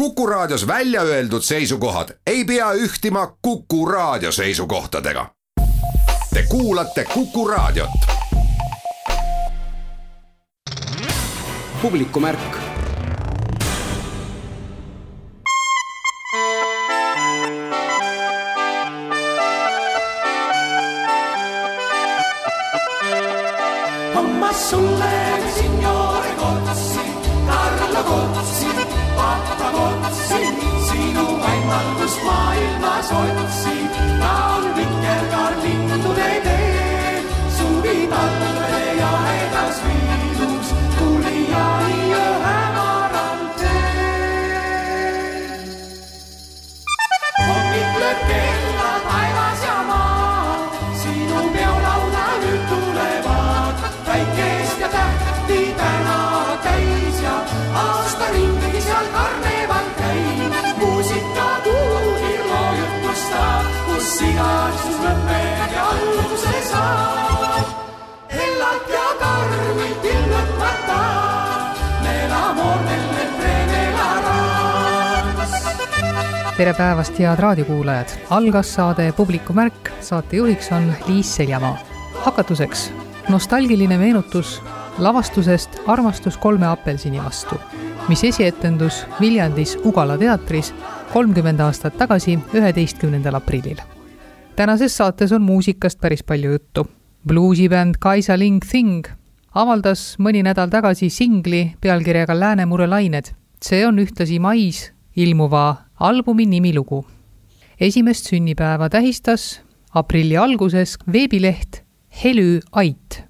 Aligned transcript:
Kuku 0.00 0.26
Raadios 0.26 0.66
välja 0.66 1.02
öeldud 1.02 1.42
seisukohad 1.42 2.08
ei 2.26 2.44
pea 2.44 2.72
ühtima 2.72 3.36
Kuku 3.42 3.86
Raadio 3.86 4.32
seisukohtadega. 4.32 5.26
Te 6.34 6.42
kuulate 6.48 7.04
Kuku 7.04 7.48
Raadiot. 7.48 7.90
publikumärk 11.82 12.56
Hammas 24.14 24.70
sulle 24.70 25.19
võimalust 32.10 32.24
maailmas 32.24 32.49
tere 76.60 76.74
päevast, 76.76 77.16
head 77.16 77.38
raadiokuulajad! 77.40 78.10
algas 78.36 78.74
saade 78.74 79.06
Publiku 79.16 79.54
märk, 79.56 79.88
saatejuhiks 80.04 80.66
on 80.76 80.90
Liis 81.06 81.36
Seljamaa. 81.36 81.78
hakatuseks 82.14 82.92
nostalgiline 83.28 83.96
meenutus 83.98 84.62
lavastusest 84.98 85.78
Armastus 85.86 86.36
kolme 86.36 86.66
apelsini 86.66 87.22
vastu, 87.24 87.56
mis 88.08 88.24
esietendus 88.24 89.06
Viljandis 89.20 89.78
Ugala 89.84 90.18
teatris 90.18 90.74
kolmkümmend 91.12 91.60
aastat 91.60 91.96
tagasi, 91.96 92.38
üheteistkümnendal 92.54 93.34
aprillil. 93.34 93.80
tänases 94.56 94.96
saates 94.96 95.32
on 95.32 95.42
muusikast 95.42 96.00
päris 96.00 96.22
palju 96.22 96.50
juttu. 96.50 96.88
bluusibänd 97.28 97.94
Kaisa 97.98 98.38
Ling 98.38 98.60
Thing 98.70 99.06
avaldas 99.54 100.16
mõni 100.18 100.42
nädal 100.42 100.68
tagasi 100.68 101.10
singli 101.10 101.72
pealkirjaga 101.80 102.40
Läänemure 102.40 102.86
lained. 102.86 103.24
see 103.64 103.86
on 103.86 103.98
ühtlasi 103.98 104.38
mais 104.38 104.92
ilmuva 105.16 105.89
albumi 106.00 106.46
nimilugu. 106.46 107.06
esimest 107.80 108.26
sünnipäeva 108.26 108.88
tähistas 108.88 109.60
aprilli 109.94 110.36
alguses 110.36 110.98
veebileht 111.12 111.82
Helü 112.24 112.60
Ait. 112.72 113.24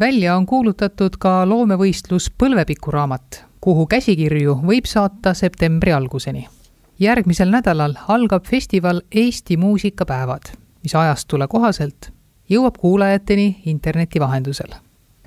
välja 0.00 0.36
on 0.36 0.46
kuulutatud 0.46 1.16
ka 1.18 1.48
loomevõistlus 1.48 2.30
Põlvepikuraamat, 2.38 3.44
kuhu 3.60 3.86
käsikirju 3.86 4.58
võib 4.62 4.84
saata 4.84 5.34
septembri 5.34 5.92
alguseni. 5.92 6.48
järgmisel 6.98 7.50
nädalal 7.50 7.94
algab 8.08 8.44
festival 8.46 9.00
Eesti 9.10 9.56
muusikapäevad, 9.56 10.42
mis 10.82 10.94
ajastule 10.94 11.48
kohaselt 11.48 12.12
jõuab 12.50 12.78
kuulajateni 12.78 13.62
interneti 13.64 14.20
vahendusel. 14.20 14.74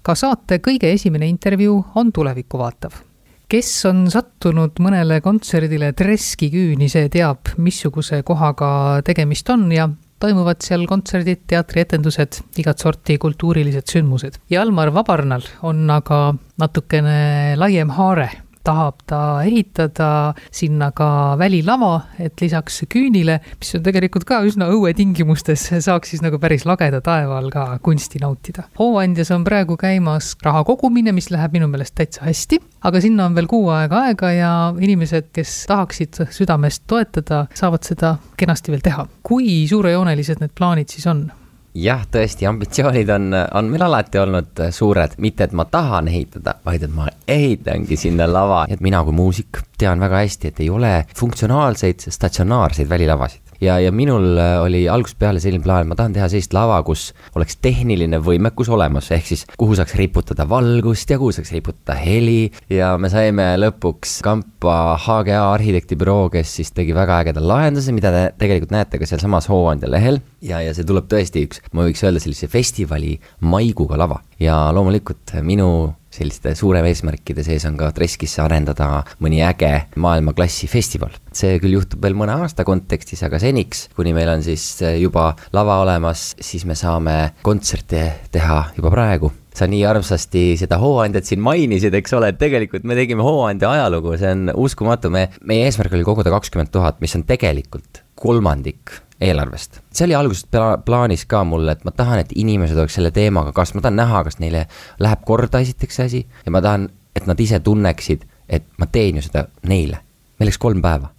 ka 0.02 0.16
saate 0.16 0.57
kõige 0.57 0.94
esimene 0.94 1.28
intervjuu 1.28 1.85
on 1.96 2.12
tulevikku 2.12 2.57
vaatav 2.57 3.15
kes 3.51 3.69
on 3.89 4.06
sattunud 4.11 4.79
mõnele 4.81 5.19
kontserdile 5.25 5.91
Treski 5.97 6.50
küüni, 6.53 6.89
see 6.91 7.09
teab, 7.13 7.53
missuguse 7.61 8.22
kohaga 8.25 9.01
tegemist 9.06 9.50
on 9.53 9.69
ja 9.73 9.89
toimuvad 10.22 10.63
seal 10.63 10.85
kontserdid, 10.89 11.44
teatrietendused, 11.50 12.39
igat 12.61 12.81
sorti 12.81 13.17
kultuurilised 13.22 13.91
sündmused. 13.91 14.39
Jalmar 14.50 14.91
Vabarnal 14.95 15.44
on 15.67 15.84
aga 15.91 16.19
natukene 16.61 17.55
laiem 17.59 17.91
haare, 17.97 18.29
tahab 18.66 19.03
ta 19.08 19.20
ehitada 19.46 20.09
sinna 20.53 20.92
ka 20.96 21.09
välilava, 21.40 21.94
et 22.20 22.42
lisaks 22.42 22.81
küünile, 22.92 23.40
mis 23.59 23.76
on 23.78 23.86
tegelikult 23.86 24.26
ka 24.28 24.42
üsna 24.48 24.70
õuetingimustes, 24.74 25.68
saaks 25.86 26.14
siis 26.14 26.24
nagu 26.26 26.40
päris 26.42 26.66
lageda 26.68 27.02
taeva 27.06 27.40
all 27.40 27.52
ka 27.53 27.68
kunsti 27.86 28.22
nautida. 28.24 28.68
hooandjas 28.80 29.31
on 29.36 29.46
praegu 29.48 29.78
käimas 29.80 30.34
raha 30.46 30.64
kogumine, 30.68 31.14
mis 31.16 31.31
läheb 31.34 31.56
minu 31.56 31.70
meelest 31.72 31.96
täitsa 31.98 32.26
hästi, 32.26 32.59
aga 32.88 33.02
sinna 33.03 33.30
on 33.30 33.38
veel 33.38 33.50
kuu 33.52 33.70
aega 33.74 34.06
aega 34.09 34.31
ja 34.36 34.52
inimesed, 34.80 35.32
kes 35.36 35.56
tahaksid 35.70 36.26
südamest 36.36 36.86
toetada, 36.90 37.46
saavad 37.56 37.86
seda 37.88 38.16
kenasti 38.38 38.74
veel 38.74 38.86
teha. 38.86 39.08
kui 39.26 39.66
suurejoonelised 39.70 40.42
need 40.42 40.53
plaanid 40.58 40.92
siis 40.94 41.08
on? 41.12 41.28
Jah, 41.75 42.06
tõesti, 42.12 42.47
ambitsioonid 42.47 43.09
on, 43.16 43.30
on 43.36 43.69
meil 43.72 43.86
alati 43.86 44.19
olnud 44.22 44.63
suured, 44.74 45.18
mitte 45.24 45.47
et 45.47 45.56
ma 45.58 45.68
tahan 45.69 46.09
ehitada, 46.12 46.56
vaid 46.66 46.86
et 46.88 46.94
ma 46.96 47.09
ehitangi 47.28 47.97
sinna 48.00 48.28
lava, 48.31 48.66
et 48.72 48.84
mina 48.86 49.03
kui 49.03 49.16
muusik 49.16 49.62
tean 49.78 50.00
väga 50.00 50.24
hästi, 50.24 50.52
et 50.53 50.62
ei 50.64 50.69
ole 50.72 50.94
funktsionaalseid 51.16 52.08
statsionaarseid 52.16 52.90
välilavasid 52.90 53.44
ja, 53.66 53.78
ja 53.81 53.92
minul 53.96 54.38
äh, 54.38 54.58
oli 54.64 54.84
algusest 54.92 55.18
peale 55.20 55.42
selline 55.44 55.64
plaan, 55.64 55.90
ma 55.90 55.98
tahan 55.98 56.16
teha 56.16 56.28
sellist 56.31 56.53
lava, 56.56 56.78
kus 56.86 57.09
oleks 57.38 57.58
tehniline 57.64 58.20
võimekus 58.24 58.70
olemas, 58.74 59.09
ehk 59.16 59.30
siis 59.31 59.46
kuhu 59.59 59.78
saaks 59.78 59.96
riputada 60.00 60.48
valgust 60.50 61.12
ja 61.12 61.20
kuhu 61.22 61.34
saaks 61.36 61.53
riputada 61.56 61.98
heli. 62.00 62.52
Ja 62.72 62.94
me 63.02 63.09
saime 63.14 63.52
lõpuks 63.62 64.20
kampa 64.26 64.78
HGA 65.06 65.42
arhitektibüroo, 65.53 66.30
kes 66.34 66.56
siis 66.59 66.74
tegi 66.76 66.96
väga 66.96 67.22
ägeda 67.26 67.44
lahenduse, 67.44 67.94
mida 67.96 68.14
te 68.14 68.24
tegelikult 68.42 68.74
näete 68.76 69.02
ka 69.02 69.09
sealsamas 69.09 69.50
Hooandja 69.52 69.90
lehel. 69.92 70.22
Ja, 70.46 70.62
ja 70.62 70.74
see 70.78 70.88
tuleb 70.88 71.09
tõesti 71.12 71.46
üks, 71.47 71.64
ma 71.74 71.88
võiks 71.88 72.03
öelda 72.06 72.22
sellise 72.24 72.50
festivali 72.52 73.16
maiguga 73.46 74.00
lava. 74.00 74.22
Ja 74.42 74.68
loomulikult 74.76 75.38
minu 75.46 75.70
selliste 76.16 76.56
suurem 76.58 76.88
eesmärkide 76.90 77.44
sees 77.46 77.66
on 77.70 77.78
ka 77.80 77.92
Treskisse 77.96 78.42
arendada 78.44 79.03
mõni 79.24 79.42
äge 79.46 79.72
maailmaklassi 80.02 80.70
festival. 80.72 81.14
see 81.36 81.59
küll 81.59 81.76
juhtub 81.76 82.03
veel 82.03 82.16
mõne 82.18 82.38
aasta 82.42 82.64
kontekstis, 82.68 83.24
aga 83.28 83.40
seniks, 83.40 83.90
kuni 83.96 84.14
meil 84.16 84.31
on 84.31 84.44
siis 84.44 84.80
juba 85.00 85.34
lava 85.53 85.81
olemas, 85.84 86.34
siis 86.40 86.66
me 86.66 86.76
saame 86.76 87.36
kontserte 87.44 88.06
teha 88.31 88.62
juba 88.78 88.94
praegu 88.94 89.31
sa 89.55 89.67
nii 89.71 89.85
armsasti 89.88 90.43
seda 90.59 90.79
hooandjat 90.81 91.29
siin 91.29 91.41
mainisid, 91.43 91.95
eks 91.95 92.13
ole, 92.17 92.33
et 92.33 92.39
tegelikult 92.41 92.83
me 92.88 92.97
tegime 92.97 93.23
hooandja 93.25 93.71
ajalugu, 93.71 94.17
see 94.19 94.33
on 94.35 94.51
uskumatu, 94.66 95.11
me, 95.13 95.29
meie 95.47 95.66
eesmärk 95.69 95.95
oli 95.95 96.07
koguda 96.07 96.33
kakskümmend 96.33 96.73
tuhat, 96.73 96.99
mis 97.03 97.16
on 97.16 97.23
tegelikult 97.27 98.03
kolmandik 98.19 98.93
eelarvest. 99.21 99.79
see 99.91 100.05
oli 100.05 100.16
algusest 100.16 100.49
pla 100.51 100.77
plaanis 100.85 101.25
ka 101.25 101.43
mul, 101.47 101.67
et 101.71 101.83
ma 101.88 101.91
tahan, 101.95 102.19
et 102.25 102.35
inimesed 102.35 102.77
oleks 102.77 102.97
selle 102.99 103.11
teemaga 103.16 103.53
kaasas, 103.55 103.75
ma 103.77 103.85
tahan 103.85 103.99
näha, 104.01 104.23
kas 104.27 104.39
neile 104.43 104.66
läheb 104.99 105.25
korda 105.25 105.61
esiteks 105.63 105.99
see 105.99 106.09
asi 106.09 106.22
ja 106.45 106.51
ma 106.51 106.61
tahan, 106.61 106.89
et 107.16 107.27
nad 107.29 107.39
ise 107.39 107.59
tunneksid, 107.63 108.25
et 108.49 108.67
ma 108.77 108.87
teen 108.91 109.19
ju 109.19 109.25
seda 109.25 109.47
neile. 109.63 110.01
meil 110.39 110.51
läks 110.51 110.59
kolm 110.59 110.81
päeva, 110.83 111.11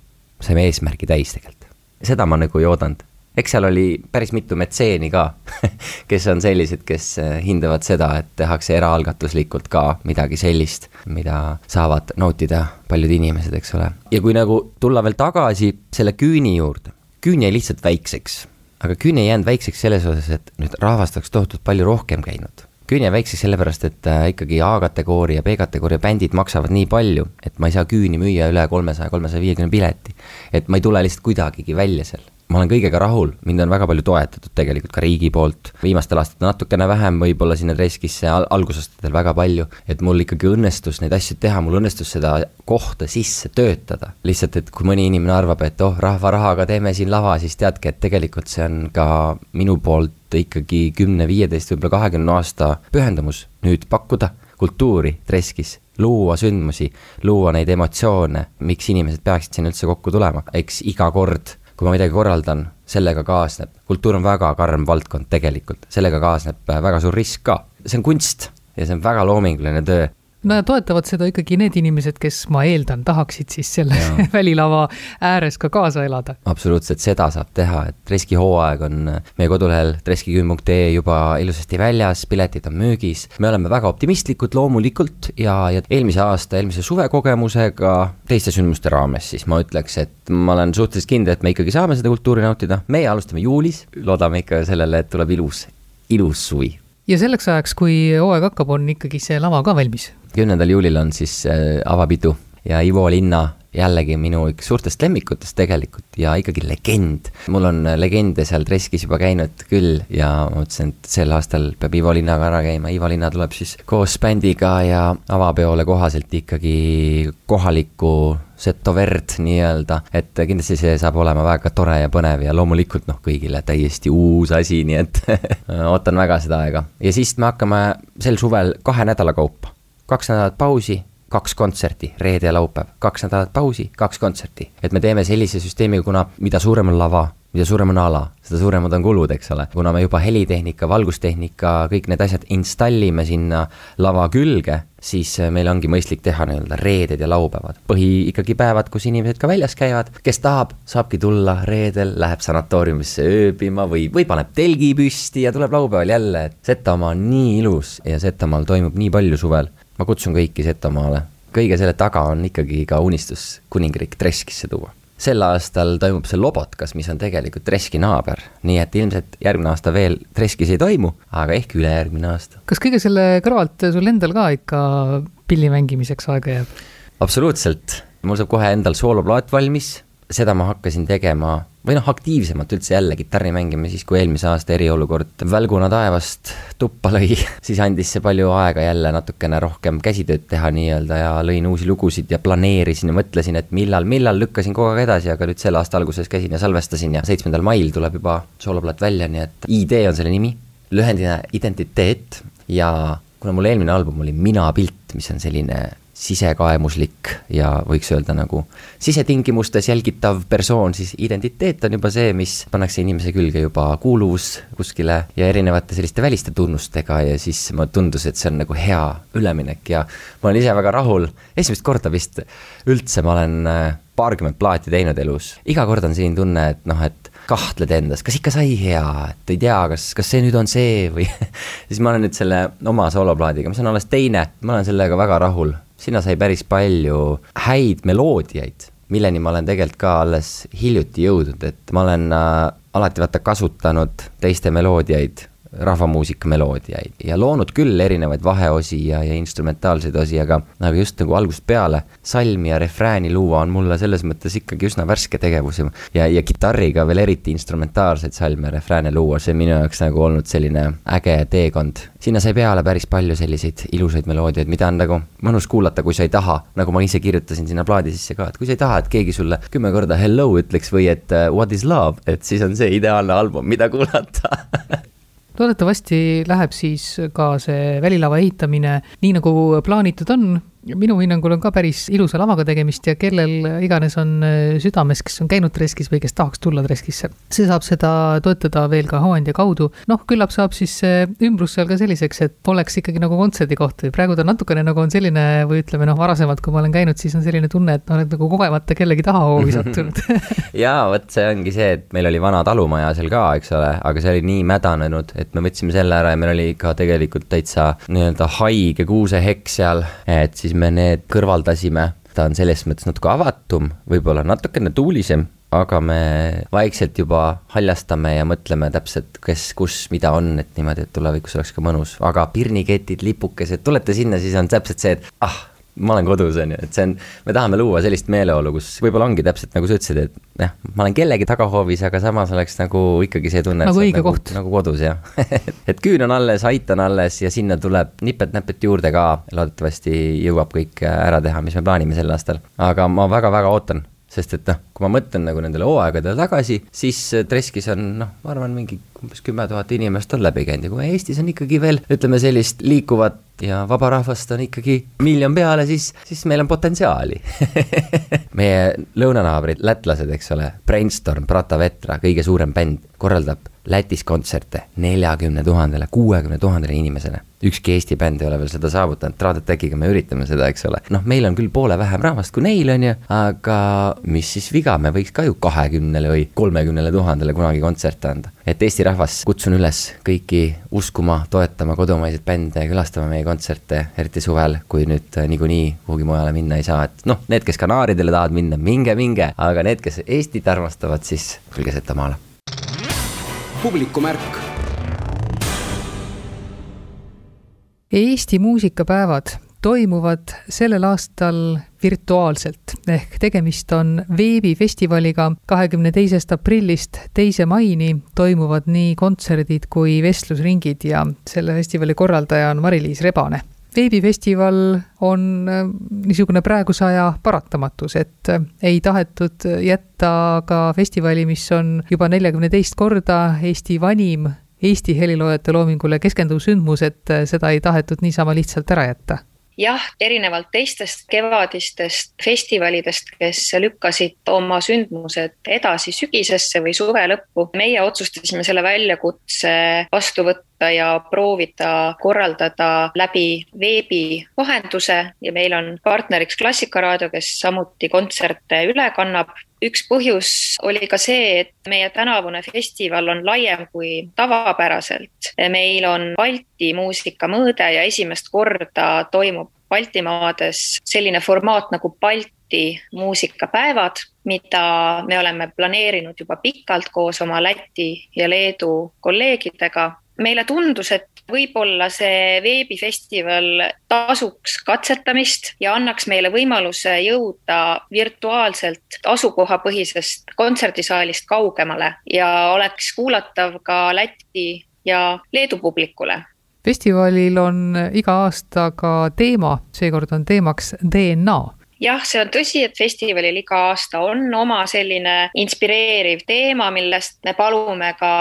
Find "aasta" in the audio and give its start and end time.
52.39-52.77, 86.25-86.61, 169.73-169.93, 172.35-172.61, 184.51-184.75, 195.83-196.01, 488.45-488.91, 493.91-494.21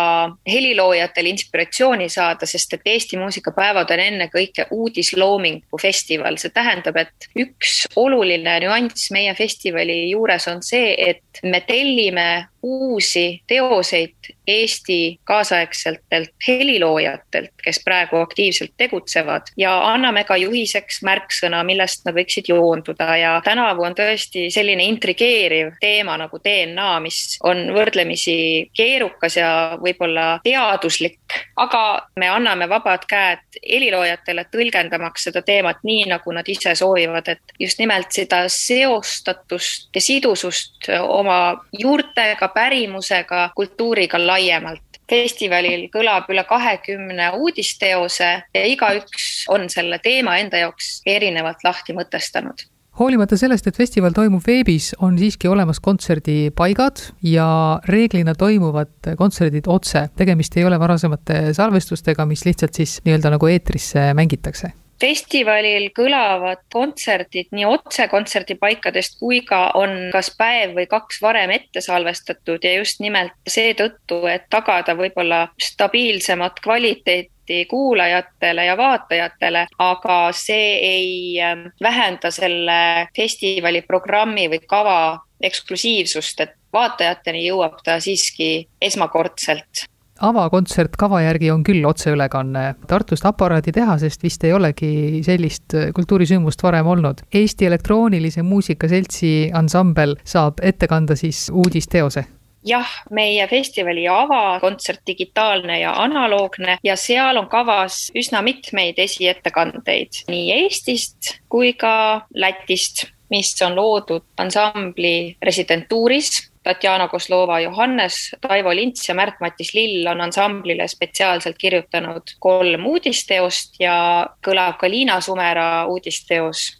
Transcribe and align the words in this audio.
heliloojatel 0.50 1.29
inspiratsiooni 1.31 2.09
saada, 2.12 2.47
sest 2.50 2.77
et 2.77 2.91
Eesti 2.95 3.19
muusikapäevad 3.21 3.91
on 3.95 4.03
ennekõike 4.05 4.67
uudisloomingu 4.75 5.79
festival, 5.81 6.39
see 6.41 6.53
tähendab, 6.55 7.00
et 7.01 7.29
üks 7.39 7.85
oluline 8.00 8.59
nüanss 8.65 9.12
meie 9.15 9.33
festivali 9.38 10.05
juures 10.12 10.50
on 10.51 10.63
see, 10.65 10.93
et 11.12 11.43
me 11.43 11.62
tellime 11.67 12.47
uusi 12.65 13.41
teoseid 13.47 14.33
Eesti 14.47 15.19
kaasaegsetelt 15.24 16.33
heliloojatelt, 16.47 17.51
kes 17.63 17.79
praegu 17.85 18.17
aktiivselt 18.17 18.74
tegutsevad 18.77 19.51
ja 19.57 19.74
anname 19.91 20.24
ka 20.25 20.38
juhiseks 20.38 21.03
märksõna, 21.05 21.62
millest 21.65 22.05
nad 22.05 22.17
võiksid 22.17 22.50
joonduda. 22.50 23.09
Ja 23.21 23.35
tänavu 23.46 23.86
on 23.86 23.96
tõesti 23.96 24.48
selline 24.54 24.86
intrigeeriv 24.90 25.75
teema 25.82 26.18
nagu 26.20 26.40
DNA, 26.42 26.88
mis 27.04 27.38
on 27.46 27.62
võrdlemisi 27.75 28.38
keerukas 28.75 29.38
ja 29.38 29.50
võib-olla 29.82 30.40
teaduslik, 30.44 31.38
aga 31.62 31.82
me 32.20 32.30
anname 32.32 32.68
vabad 32.72 33.06
käed 33.10 33.60
heliloojatele 33.62 34.48
tõlgendamaks 34.54 35.30
seda 35.30 35.44
teemat 35.46 35.84
nii, 35.88 36.08
nagu 36.12 36.36
nad 36.36 36.50
ise 36.52 36.75
soovivad, 36.78 37.30
et 37.36 37.56
just 37.62 37.82
nimelt 37.82 38.12
seda 38.16 38.46
seostatust 38.52 39.90
ja 39.96 40.04
sidusust 40.04 40.90
oma 41.00 41.40
juurtega 41.74 42.50
pärimusega, 42.56 43.50
kultuuriga 43.56 44.22
laiemalt. 44.22 44.82
Festivalil 45.06 45.84
kõlab 45.94 46.32
üle 46.34 46.42
kahekümne 46.50 47.28
uudisteose 47.38 48.30
ja 48.58 48.64
igaüks 48.66 49.44
on 49.54 49.70
selle 49.70 50.00
teema 50.02 50.40
enda 50.42 50.64
jaoks 50.64 51.04
erinevalt 51.06 51.62
lahti 51.68 51.94
mõtestanud 51.94 52.66
hoolimata 53.00 53.38
sellest, 53.38 53.68
et 53.68 53.78
festival 53.78 54.16
toimub 54.16 54.44
veebis, 54.46 54.94
on 55.04 55.18
siiski 55.20 55.50
olemas 55.52 55.82
kontserdipaigad 55.84 57.04
ja 57.28 57.48
reeglina 57.90 58.36
toimuvad 58.36 59.14
kontserdid 59.18 59.68
otse. 59.68 60.08
tegemist 60.16 60.58
ei 60.58 60.66
ole 60.66 60.80
varasemate 60.80 61.54
salvestustega, 61.54 62.25
mis 62.25 62.46
lihtsalt 62.46 62.74
siis 62.74 63.00
nii-öelda 63.06 63.36
nagu 63.36 63.52
eetrisse 63.52 64.14
mängitakse 64.14 64.74
festivalil 65.02 65.90
kõlavad 65.96 66.62
kontserdid 66.72 67.52
nii 67.56 67.66
otse 67.68 68.08
kontserdipaikadest 68.12 69.20
kui 69.20 69.42
ka 69.48 69.68
on 69.75 70.10
kas 70.14 70.32
päev 70.38 70.75
või 70.78 70.88
kaks 70.92 71.20
varem 71.24 71.52
ette 71.56 71.84
salvestatud 71.84 72.64
ja 72.64 72.78
just 72.78 73.02
nimelt 73.04 73.36
seetõttu, 73.50 74.24
et 74.32 74.48
tagada 74.50 74.96
võib-olla 74.98 75.48
stabiilsemat 75.62 76.62
kvaliteeti 76.64 77.35
kuulajatele 77.70 78.66
ja 78.66 78.78
vaatajatele, 78.78 79.68
aga 79.80 80.20
see 80.36 80.70
ei 80.82 81.42
ähm, 81.42 81.68
vähenda 81.82 82.32
selle 82.32 83.08
festivali 83.16 83.82
programmi 83.82 84.48
või 84.52 84.62
kava 84.68 85.00
eksklusiivsust, 85.42 86.40
et 86.42 86.56
vaatajateni 86.74 87.46
jõuab 87.48 87.82
ta 87.86 88.00
siiski 88.04 88.68
esmakordselt 88.82 89.88
avakontsert 90.24 90.96
kava 91.00 91.20
järgi 91.25 91.50
on 91.52 91.64
küll 91.68 91.84
otseülekanne. 91.88 92.62
Tartust 92.88 93.25
aparaaditehasest 93.28 94.24
vist 94.24 94.44
ei 94.48 94.54
olegi 94.56 95.22
sellist 95.25 95.75
kultuurisündmust 95.96 96.64
varem 96.64 96.88
olnud. 96.88 97.25
Eesti 97.34 97.68
Elektroonilise 97.68 98.44
Muusika 98.44 98.88
Seltsi 98.88 99.52
ansambel 99.54 100.16
saab 100.24 100.64
ette 100.64 100.88
kanda 100.88 101.20
siis 101.20 101.50
uudisteose 101.52 102.25
jah, 102.65 102.89
meie 103.12 103.48
festivali 103.48 104.07
avakontsert 104.10 105.03
digitaalne 105.07 105.79
ja 105.79 105.93
analoogne 106.01 106.77
ja 106.84 106.95
seal 107.00 107.38
on 107.38 107.50
kavas 107.51 108.10
üsna 108.17 108.41
mitmeid 108.45 109.00
esiettekandeid 109.01 110.25
nii 110.31 110.51
Eestist 110.60 111.36
kui 111.50 111.74
ka 111.77 112.25
Lätist, 112.34 113.05
mis 113.29 113.53
on 113.65 113.77
loodud 113.77 114.25
ansambli 114.38 115.38
residentuuris. 115.41 116.51
Tatjana 116.65 117.05
Kozlova 117.07 117.60
Johannes, 117.62 118.15
Taivo 118.41 118.72
Lints 118.74 119.03
ja 119.05 119.13
Märt-Matis 119.13 119.75
Lill 119.75 120.07
on 120.10 120.22
ansamblile 120.25 120.88
spetsiaalselt 120.89 121.60
kirjutanud 121.62 122.34
kolm 122.41 122.88
uudisteost 122.89 123.77
ja 123.79 123.98
kõlab 124.41 124.79
ka 124.81 124.89
Liina 124.89 125.19
Sumera 125.22 125.86
uudisteos 125.86 126.72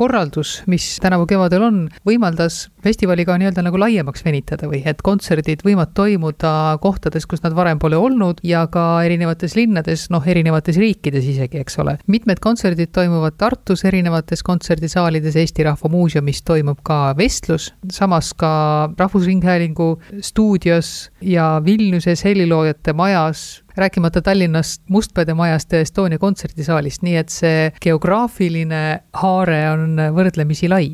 korraldus, 0.00 0.62
mis 0.70 0.96
tänavu 1.02 1.26
kevadel 1.28 1.64
on, 1.66 1.80
võimaldas 2.08 2.70
festivali 2.84 3.26
ka 3.28 3.36
nii-öelda 3.40 3.64
nagu 3.66 3.76
laiemaks 3.80 4.24
venitada 4.24 4.68
või 4.70 4.80
et 4.88 5.02
kontserdid 5.04 5.60
võivad 5.66 5.92
toimuda 5.96 6.78
kohtades, 6.80 7.26
kus 7.28 7.44
nad 7.44 7.52
varem 7.56 7.80
pole 7.82 7.98
olnud 8.00 8.40
ja 8.46 8.62
ka 8.72 9.02
erinevates 9.04 9.58
linnades, 9.58 10.06
noh, 10.14 10.24
erinevates 10.24 10.80
riikides 10.80 11.28
isegi, 11.34 11.60
eks 11.60 11.76
ole. 11.84 11.98
mitmed 12.08 12.40
kontserdid 12.40 12.94
toimuvad 12.96 13.36
Tartus 13.40 13.84
erinevates 13.88 14.44
kontserdisaalides, 14.46 15.36
Eesti 15.36 15.68
Rahva 15.68 15.92
Muuseumis 15.92 16.40
toimub 16.48 16.80
ka 16.86 17.12
vestlus, 17.18 17.70
samas 17.92 18.32
ka 18.32 18.52
Rahvusringhäälingu 18.96 19.90
stuudios 20.24 21.10
ja 21.20 21.58
Vilniuses 21.64 22.24
heliloojate 22.24 22.96
majas 22.96 23.60
rääkimata 23.80 24.22
Tallinnast, 24.22 24.82
Mustpeade 24.88 25.34
majast 25.34 25.72
ja 25.72 25.80
Estonia 25.80 26.18
kontserdisaalist, 26.18 27.02
nii 27.06 27.16
et 27.20 27.32
see 27.32 27.70
geograafiline 27.82 28.82
haare 29.22 29.62
on 29.72 29.96
võrdlemisi 30.16 30.68
lai 30.70 30.92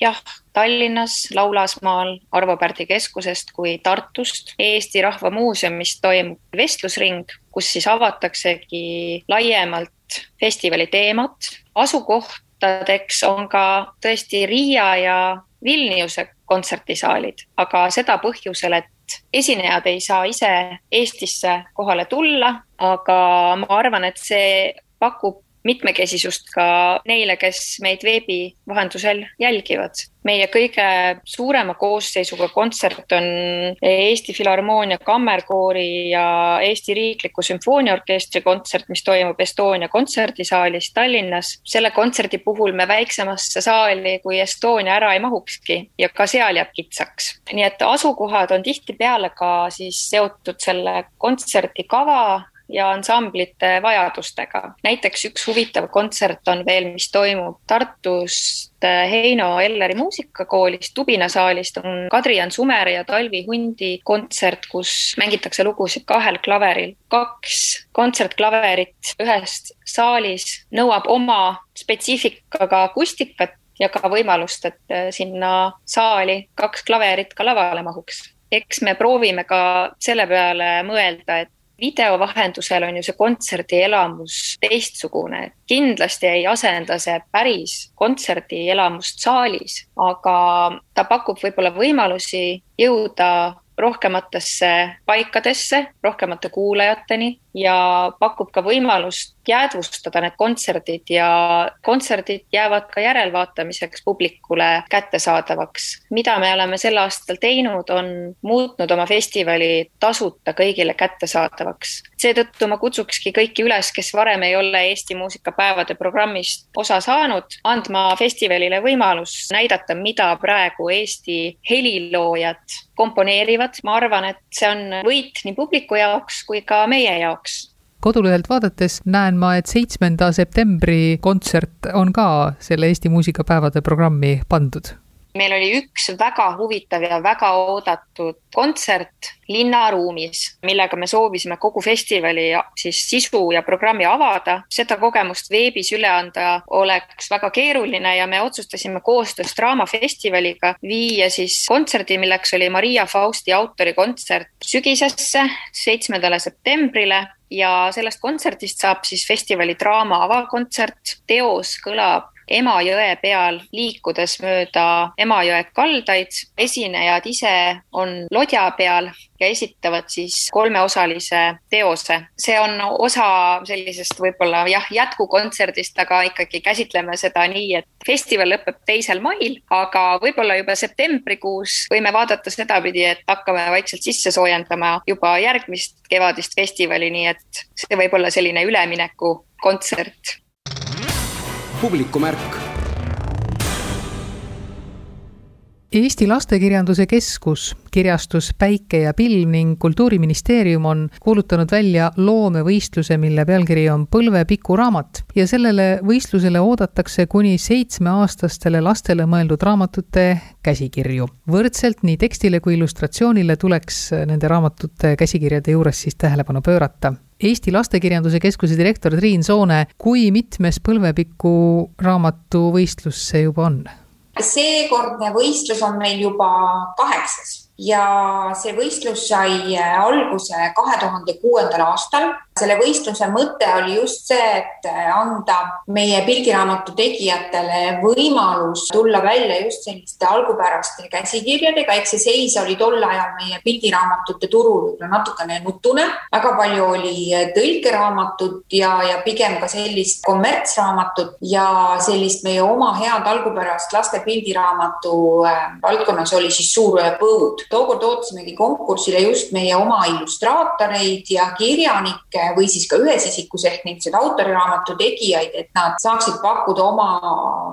jah, 0.00 0.16
Tallinnas, 0.52 1.28
Laulasmaal, 1.34 2.18
Arvo 2.32 2.56
Pärdi 2.56 2.86
keskusest 2.86 3.52
kui 3.52 3.78
Tartust 3.82 4.54
Eesti 4.58 5.02
Rahva 5.02 5.30
Muuseumist 5.30 6.00
toimub 6.02 6.56
vestlusring, 6.56 7.28
kus 7.52 7.72
siis 7.72 7.86
avataksegi 7.86 9.24
laiemalt 9.28 10.22
festivali 10.40 10.86
teemat. 10.86 11.36
asukohtadeks 11.74 13.22
on 13.22 13.48
ka 13.48 13.92
tõesti 14.02 14.46
Riia 14.46 14.96
ja 14.96 15.16
Vilniuse 15.64 16.28
kontserdisaalid, 16.44 17.46
aga 17.56 17.90
seda 17.90 18.16
põhjusel, 18.18 18.72
et 18.72 18.88
esinejad 19.32 19.86
ei 19.86 20.00
saa 20.00 20.24
ise 20.24 20.50
Eestisse 20.92 21.62
kohale 21.74 22.04
tulla, 22.10 22.54
aga 22.78 23.20
ma 23.60 23.70
arvan, 23.78 24.04
et 24.04 24.18
see 24.20 24.72
pakub 24.98 25.42
mitmekesisust 25.64 26.48
ka 26.54 26.66
neile, 27.08 27.36
kes 27.40 27.80
meid 27.84 28.04
veebi 28.06 28.40
vahendusel 28.68 29.24
jälgivad. 29.40 30.06
meie 30.20 30.50
kõige 30.52 30.84
suurema 31.24 31.72
koosseisuga 31.80 32.50
kontsert 32.52 33.12
on 33.16 33.24
Eesti 33.80 34.34
Filharmoonia 34.36 34.98
Kammerkoori 35.00 36.10
ja 36.10 36.58
Eesti 36.60 36.94
Riikliku 36.94 37.40
Sümfooniaorkestri 37.42 38.42
kontsert, 38.44 38.90
mis 38.92 39.00
toimub 39.04 39.40
Estonia 39.40 39.88
kontserdisaalis 39.88 40.92
Tallinnas. 40.92 41.54
selle 41.64 41.90
kontserdi 41.90 42.38
puhul 42.38 42.72
me 42.72 42.88
väiksemasse 42.88 43.60
saali 43.64 44.18
kui 44.22 44.40
Estonia 44.40 44.98
ära 45.00 45.14
ei 45.14 45.20
mahukski 45.20 45.90
ja 45.98 46.08
ka 46.08 46.26
seal 46.26 46.56
jääb 46.56 46.72
kitsaks. 46.76 47.40
nii 47.52 47.64
et 47.64 47.82
asukohad 47.82 48.50
on 48.50 48.62
tihtipeale 48.62 49.30
ka 49.30 49.70
siis 49.70 50.04
seotud 50.10 50.60
selle 50.60 51.04
kontserdi 51.18 51.84
kava 51.88 52.49
ja 52.72 52.90
ansamblite 52.90 53.78
vajadustega. 53.82 54.62
näiteks 54.82 55.24
üks 55.30 55.46
huvitav 55.46 55.88
kontsert 55.92 56.48
on 56.48 56.64
veel, 56.66 56.92
mis 56.94 57.10
toimub 57.12 57.60
Tartust 57.66 58.84
Heino 58.84 59.60
Elleri 59.60 59.94
muusikakoolist, 59.94 60.94
Tubinasaalist 60.94 61.76
on 61.82 62.08
Kadri-Jan 62.10 62.50
Sumeri 62.50 62.94
ja 62.94 63.04
Talvi 63.04 63.44
Hundi 63.46 63.98
kontsert, 64.04 64.66
kus 64.70 65.14
mängitakse 65.18 65.64
lugusid 65.64 66.06
kahel 66.06 66.38
klaveril. 66.44 66.96
kaks 67.08 67.86
kontsertklaverit 67.92 69.14
ühes 69.22 69.74
saalis 69.84 70.66
nõuab 70.72 71.08
oma 71.08 71.60
spetsiifikaga 71.76 72.84
akustikat 72.90 73.56
ja 73.80 73.88
ka 73.88 74.08
võimalust, 74.12 74.66
et 74.66 75.14
sinna 75.14 75.72
saali 75.84 76.48
kaks 76.54 76.84
klaverit 76.84 77.34
ka 77.34 77.44
lavale 77.44 77.82
mahuks 77.82 78.28
eks 78.50 78.82
me 78.82 78.94
proovime 78.98 79.44
ka 79.48 79.62
selle 80.02 80.26
peale 80.30 80.80
mõelda, 80.86 81.40
et 81.44 81.52
video 81.80 82.18
vahendusel 82.18 82.84
on 82.86 82.96
ju 82.96 83.02
see 83.02 83.16
kontserdielamus 83.18 84.36
teistsugune. 84.60 85.52
kindlasti 85.66 86.26
ei 86.26 86.46
asenda 86.46 86.98
see 86.98 87.20
päris 87.32 87.92
kontserdielamust 87.94 89.22
saalis, 89.24 89.86
aga 89.96 90.36
ta 90.94 91.04
pakub 91.04 91.38
võib-olla 91.42 91.72
võimalusi 91.74 92.62
jõuda 92.78 93.30
rohkematesse 93.80 94.96
paikadesse, 95.06 95.86
rohkemate 96.04 96.48
kuulajateni 96.48 97.38
ja 97.54 98.12
pakub 98.18 98.50
ka 98.54 98.62
võimalust 98.62 99.34
jäädvustada 99.48 100.20
need 100.22 100.36
kontserdid 100.38 101.10
ja 101.10 101.28
kontserdid 101.82 102.46
jäävad 102.52 102.90
ka 102.94 103.00
järelvaatamiseks 103.00 104.04
publikule 104.04 104.84
kättesaadavaks. 104.90 106.06
mida 106.10 106.38
me 106.38 106.52
oleme 106.54 106.78
sel 106.78 106.96
aastal 106.96 107.36
teinud, 107.40 107.90
on 107.90 108.36
muutnud 108.42 108.90
oma 108.90 109.06
festivali 109.06 109.90
tasuta 110.00 110.52
kõigile 110.52 110.94
kättesaadavaks. 110.94 112.02
seetõttu 112.22 112.68
ma 112.68 112.78
kutsukski 112.78 113.32
kõiki 113.32 113.64
üles, 113.64 113.92
kes 113.92 114.12
varem 114.14 114.42
ei 114.42 114.56
ole 114.56 114.84
Eesti 114.90 115.14
muusikapäevade 115.14 115.94
programmist 115.94 116.68
osa 116.76 117.00
saanud, 117.00 117.58
andma 117.64 118.16
festivalile 118.16 118.80
võimalus 118.80 119.48
näidata, 119.52 119.94
mida 119.94 120.36
praegu 120.36 120.88
Eesti 120.88 121.58
heliloojad 121.70 122.78
komponeerivad. 122.94 123.80
ma 123.84 123.96
arvan, 123.96 124.24
et 124.24 124.40
see 124.52 124.68
on 124.68 125.00
võit 125.06 125.40
nii 125.44 125.54
publiku 125.56 125.94
jaoks 125.94 126.44
kui 126.44 126.62
ka 126.62 126.86
meie 126.86 127.18
jaoks 127.18 127.39
jaoks 127.40 127.70
kodulehelt 128.00 128.48
vaadates 128.48 129.00
näen 129.04 129.36
ma, 129.36 129.54
et 129.56 129.68
seitsmenda 129.68 130.30
septembri 130.32 131.18
kontsert 131.20 131.90
on 131.94 132.12
ka 132.12 132.54
selle 132.60 132.88
Eesti 132.88 133.08
muusikapäevade 133.12 133.80
programmi 133.84 134.40
pandud 134.48 134.94
meil 135.34 135.52
oli 135.56 135.70
üks 135.78 136.10
väga 136.18 136.50
huvitav 136.58 137.04
ja 137.04 137.20
väga 137.22 137.52
oodatud 137.58 138.40
kontsert 138.54 139.30
linnaruumis, 139.50 140.42
millega 140.62 140.96
me 140.96 141.06
soovisime 141.10 141.56
kogu 141.58 141.82
festivali 141.82 142.50
siis 142.78 143.02
sisu 143.10 143.50
ja 143.54 143.62
programmi 143.66 144.06
avada. 144.06 144.62
seda 144.70 144.96
kogemust 144.96 145.50
veebis 145.50 145.92
üle 145.96 146.08
anda 146.08 146.60
oleks 146.70 147.30
väga 147.30 147.50
keeruline 147.50 148.16
ja 148.16 148.26
me 148.26 148.42
otsustasime 148.42 149.00
koostöös 149.00 149.54
Draamafestivaliga 149.56 150.74
viia 150.82 151.30
siis 151.30 151.64
kontserdi, 151.68 152.18
milleks 152.18 152.54
oli 152.54 152.70
Maria 152.70 153.06
Fausti 153.06 153.52
autorikontsert 153.52 154.48
sügisesse, 154.64 155.44
seitsmendale 155.72 156.38
septembrile 156.38 157.26
ja 157.50 157.90
sellest 157.94 158.20
kontserdist 158.22 158.82
saab 158.82 159.04
siis 159.04 159.26
festivali 159.26 159.74
draama 159.78 160.22
avakontsert. 160.24 161.18
teos 161.26 161.76
kõlab 161.84 162.30
Emajõe 162.50 163.14
peal 163.22 163.60
liikudes 163.72 164.40
mööda 164.42 165.12
Emajõe 165.18 165.64
kaldaid. 165.74 166.28
esinejad 166.58 167.26
ise 167.26 167.80
on 167.92 168.26
lodja 168.30 168.70
peal 168.76 169.10
ja 169.40 169.46
esitavad 169.46 170.04
siis 170.08 170.48
kolmeosalise 170.52 171.58
teose. 171.70 172.20
see 172.38 172.58
on 172.60 172.80
osa 172.98 173.60
sellisest 173.64 174.20
võib-olla 174.20 174.66
jah, 174.68 174.86
jätkukontserdist, 174.90 175.98
aga 175.98 176.22
ikkagi 176.22 176.60
käsitleme 176.60 177.16
seda 177.16 177.46
nii, 177.48 177.74
et 177.74 177.86
festival 178.06 178.50
lõpeb 178.50 178.82
teisel 178.86 179.20
mail, 179.20 179.60
aga 179.70 180.18
võib-olla 180.22 180.56
juba 180.56 180.74
septembrikuus 180.74 181.86
võime 181.92 182.12
vaadata 182.12 182.50
sedapidi, 182.50 183.04
et 183.04 183.24
hakkame 183.28 183.70
vaikselt 183.70 184.02
sisse 184.02 184.30
soojendama 184.30 185.00
juba 185.06 185.38
järgmist 185.38 185.98
kevadist 186.10 186.54
festivali, 186.58 187.10
nii 187.10 187.26
et 187.26 187.64
see 187.76 187.96
võib 187.96 188.14
olla 188.14 188.30
selline 188.30 188.66
üleminekukontsert 191.80 191.82
publikumärk. 191.82 192.69
Eesti 195.92 196.26
Lastekirjanduse 196.26 197.06
Keskus, 197.06 197.76
kirjastus 197.90 198.52
Päike 198.58 199.00
ja 199.02 199.10
pilv 199.14 199.48
ning 199.50 199.72
Kultuuriministeerium 199.82 200.84
on 200.86 201.00
kuulutanud 201.20 201.66
välja 201.72 202.12
loomevõistluse, 202.16 203.16
mille 203.18 203.42
pealkiri 203.44 203.88
on 203.90 204.04
Põlvepiku 204.06 204.76
raamat 204.78 205.24
ja 205.34 205.48
sellele 205.50 205.86
võistlusele 206.06 206.60
oodatakse 206.62 207.24
kuni 207.26 207.56
seitsmeaastastele 207.58 208.78
lastele 208.86 209.26
mõeldud 209.26 209.64
raamatute 209.66 210.26
käsikirju. 210.62 211.26
võrdselt 211.50 212.04
nii 212.06 212.16
tekstile 212.22 212.60
kui 212.60 212.76
illustratsioonile 212.76 213.56
tuleks 213.56 214.12
nende 214.30 214.48
raamatute 214.48 215.16
käsikirjade 215.18 215.74
juures 215.74 216.02
siis 216.02 216.14
tähelepanu 216.14 216.62
pöörata 216.62 217.12
Eesti 217.42 217.72
Lastekirjanduse 217.72 218.38
Keskuse 218.38 218.78
direktor 218.78 219.16
Triin 219.16 219.42
Soone, 219.42 219.86
kui 219.98 220.30
mitmes 220.30 220.78
põlvepiku 220.78 221.90
raamatuvõistlus 221.98 223.26
see 223.32 223.42
juba 223.48 223.66
on? 223.66 223.82
Seekordne 224.46 225.32
võistlus 225.34 225.82
on 225.86 225.98
meil 226.00 226.20
juba 226.22 226.50
kaheksas 226.98 227.70
ja 227.80 228.04
see 228.60 228.74
võistlus 228.76 229.24
sai 229.28 229.76
alguse 229.78 230.70
kahe 230.76 230.98
tuhande 231.00 231.36
kuuendal 231.40 231.86
aastal. 231.92 232.32
Selle 232.58 232.76
võistluse 232.80 233.28
mõte 233.32 233.68
oli 233.78 233.96
just 233.96 234.28
see, 234.30 234.48
et 234.60 234.86
anda 235.14 235.58
meie 235.94 236.20
pildiraamatu 236.26 236.94
tegijatele 236.98 238.00
võimalus 238.02 238.88
tulla 238.92 239.22
välja 239.24 239.60
just 239.64 239.86
selliste 239.86 240.26
algupäraste 240.28 241.08
käsikirjadega, 241.12 241.96
ehk 241.96 242.10
see 242.10 242.22
seis 242.22 242.56
oli 242.60 242.76
tol 242.80 242.98
ajal 242.98 243.36
meie 243.38 243.60
pildiraamatute 243.64 244.50
turul 244.52 244.90
võib-olla 244.90 245.10
natukene 245.14 245.60
nutune. 245.64 246.06
väga 246.32 246.52
palju 246.58 246.88
oli 246.96 247.14
tõlkeraamatut 247.56 248.76
ja, 248.76 248.92
ja 249.08 249.20
pigem 249.24 249.58
ka 249.62 249.68
sellist 249.70 250.24
kommertsraamatut 250.26 251.38
ja 251.46 251.96
sellist 252.02 252.44
meie 252.44 252.62
oma 252.62 252.92
head 252.98 253.26
algupärast 253.30 253.92
laste 253.94 254.20
pildiraamatu 254.26 255.14
äh, 255.48 255.62
valdkonnas 255.82 256.34
oli 256.36 256.50
siis 256.52 256.72
suur 256.74 257.00
põud 257.20 257.64
tookord 257.70 258.02
ootasimegi 258.04 258.54
konkursile 258.58 259.22
just 259.24 259.52
meie 259.56 259.74
oma 259.76 260.02
illustraatoreid 260.10 261.30
ja 261.30 261.50
kirjanikke 261.58 262.49
või 262.56 262.68
siis 262.70 262.86
ka 262.90 262.98
ühesisikus 263.00 263.64
ehk 263.68 263.84
niisuguseid 263.86 264.16
autoriraamatu 264.18 264.96
tegijaid, 264.98 265.54
et 265.54 265.70
nad 265.76 265.96
saaksid 266.02 266.40
pakkuda 266.42 266.84
oma 266.84 267.08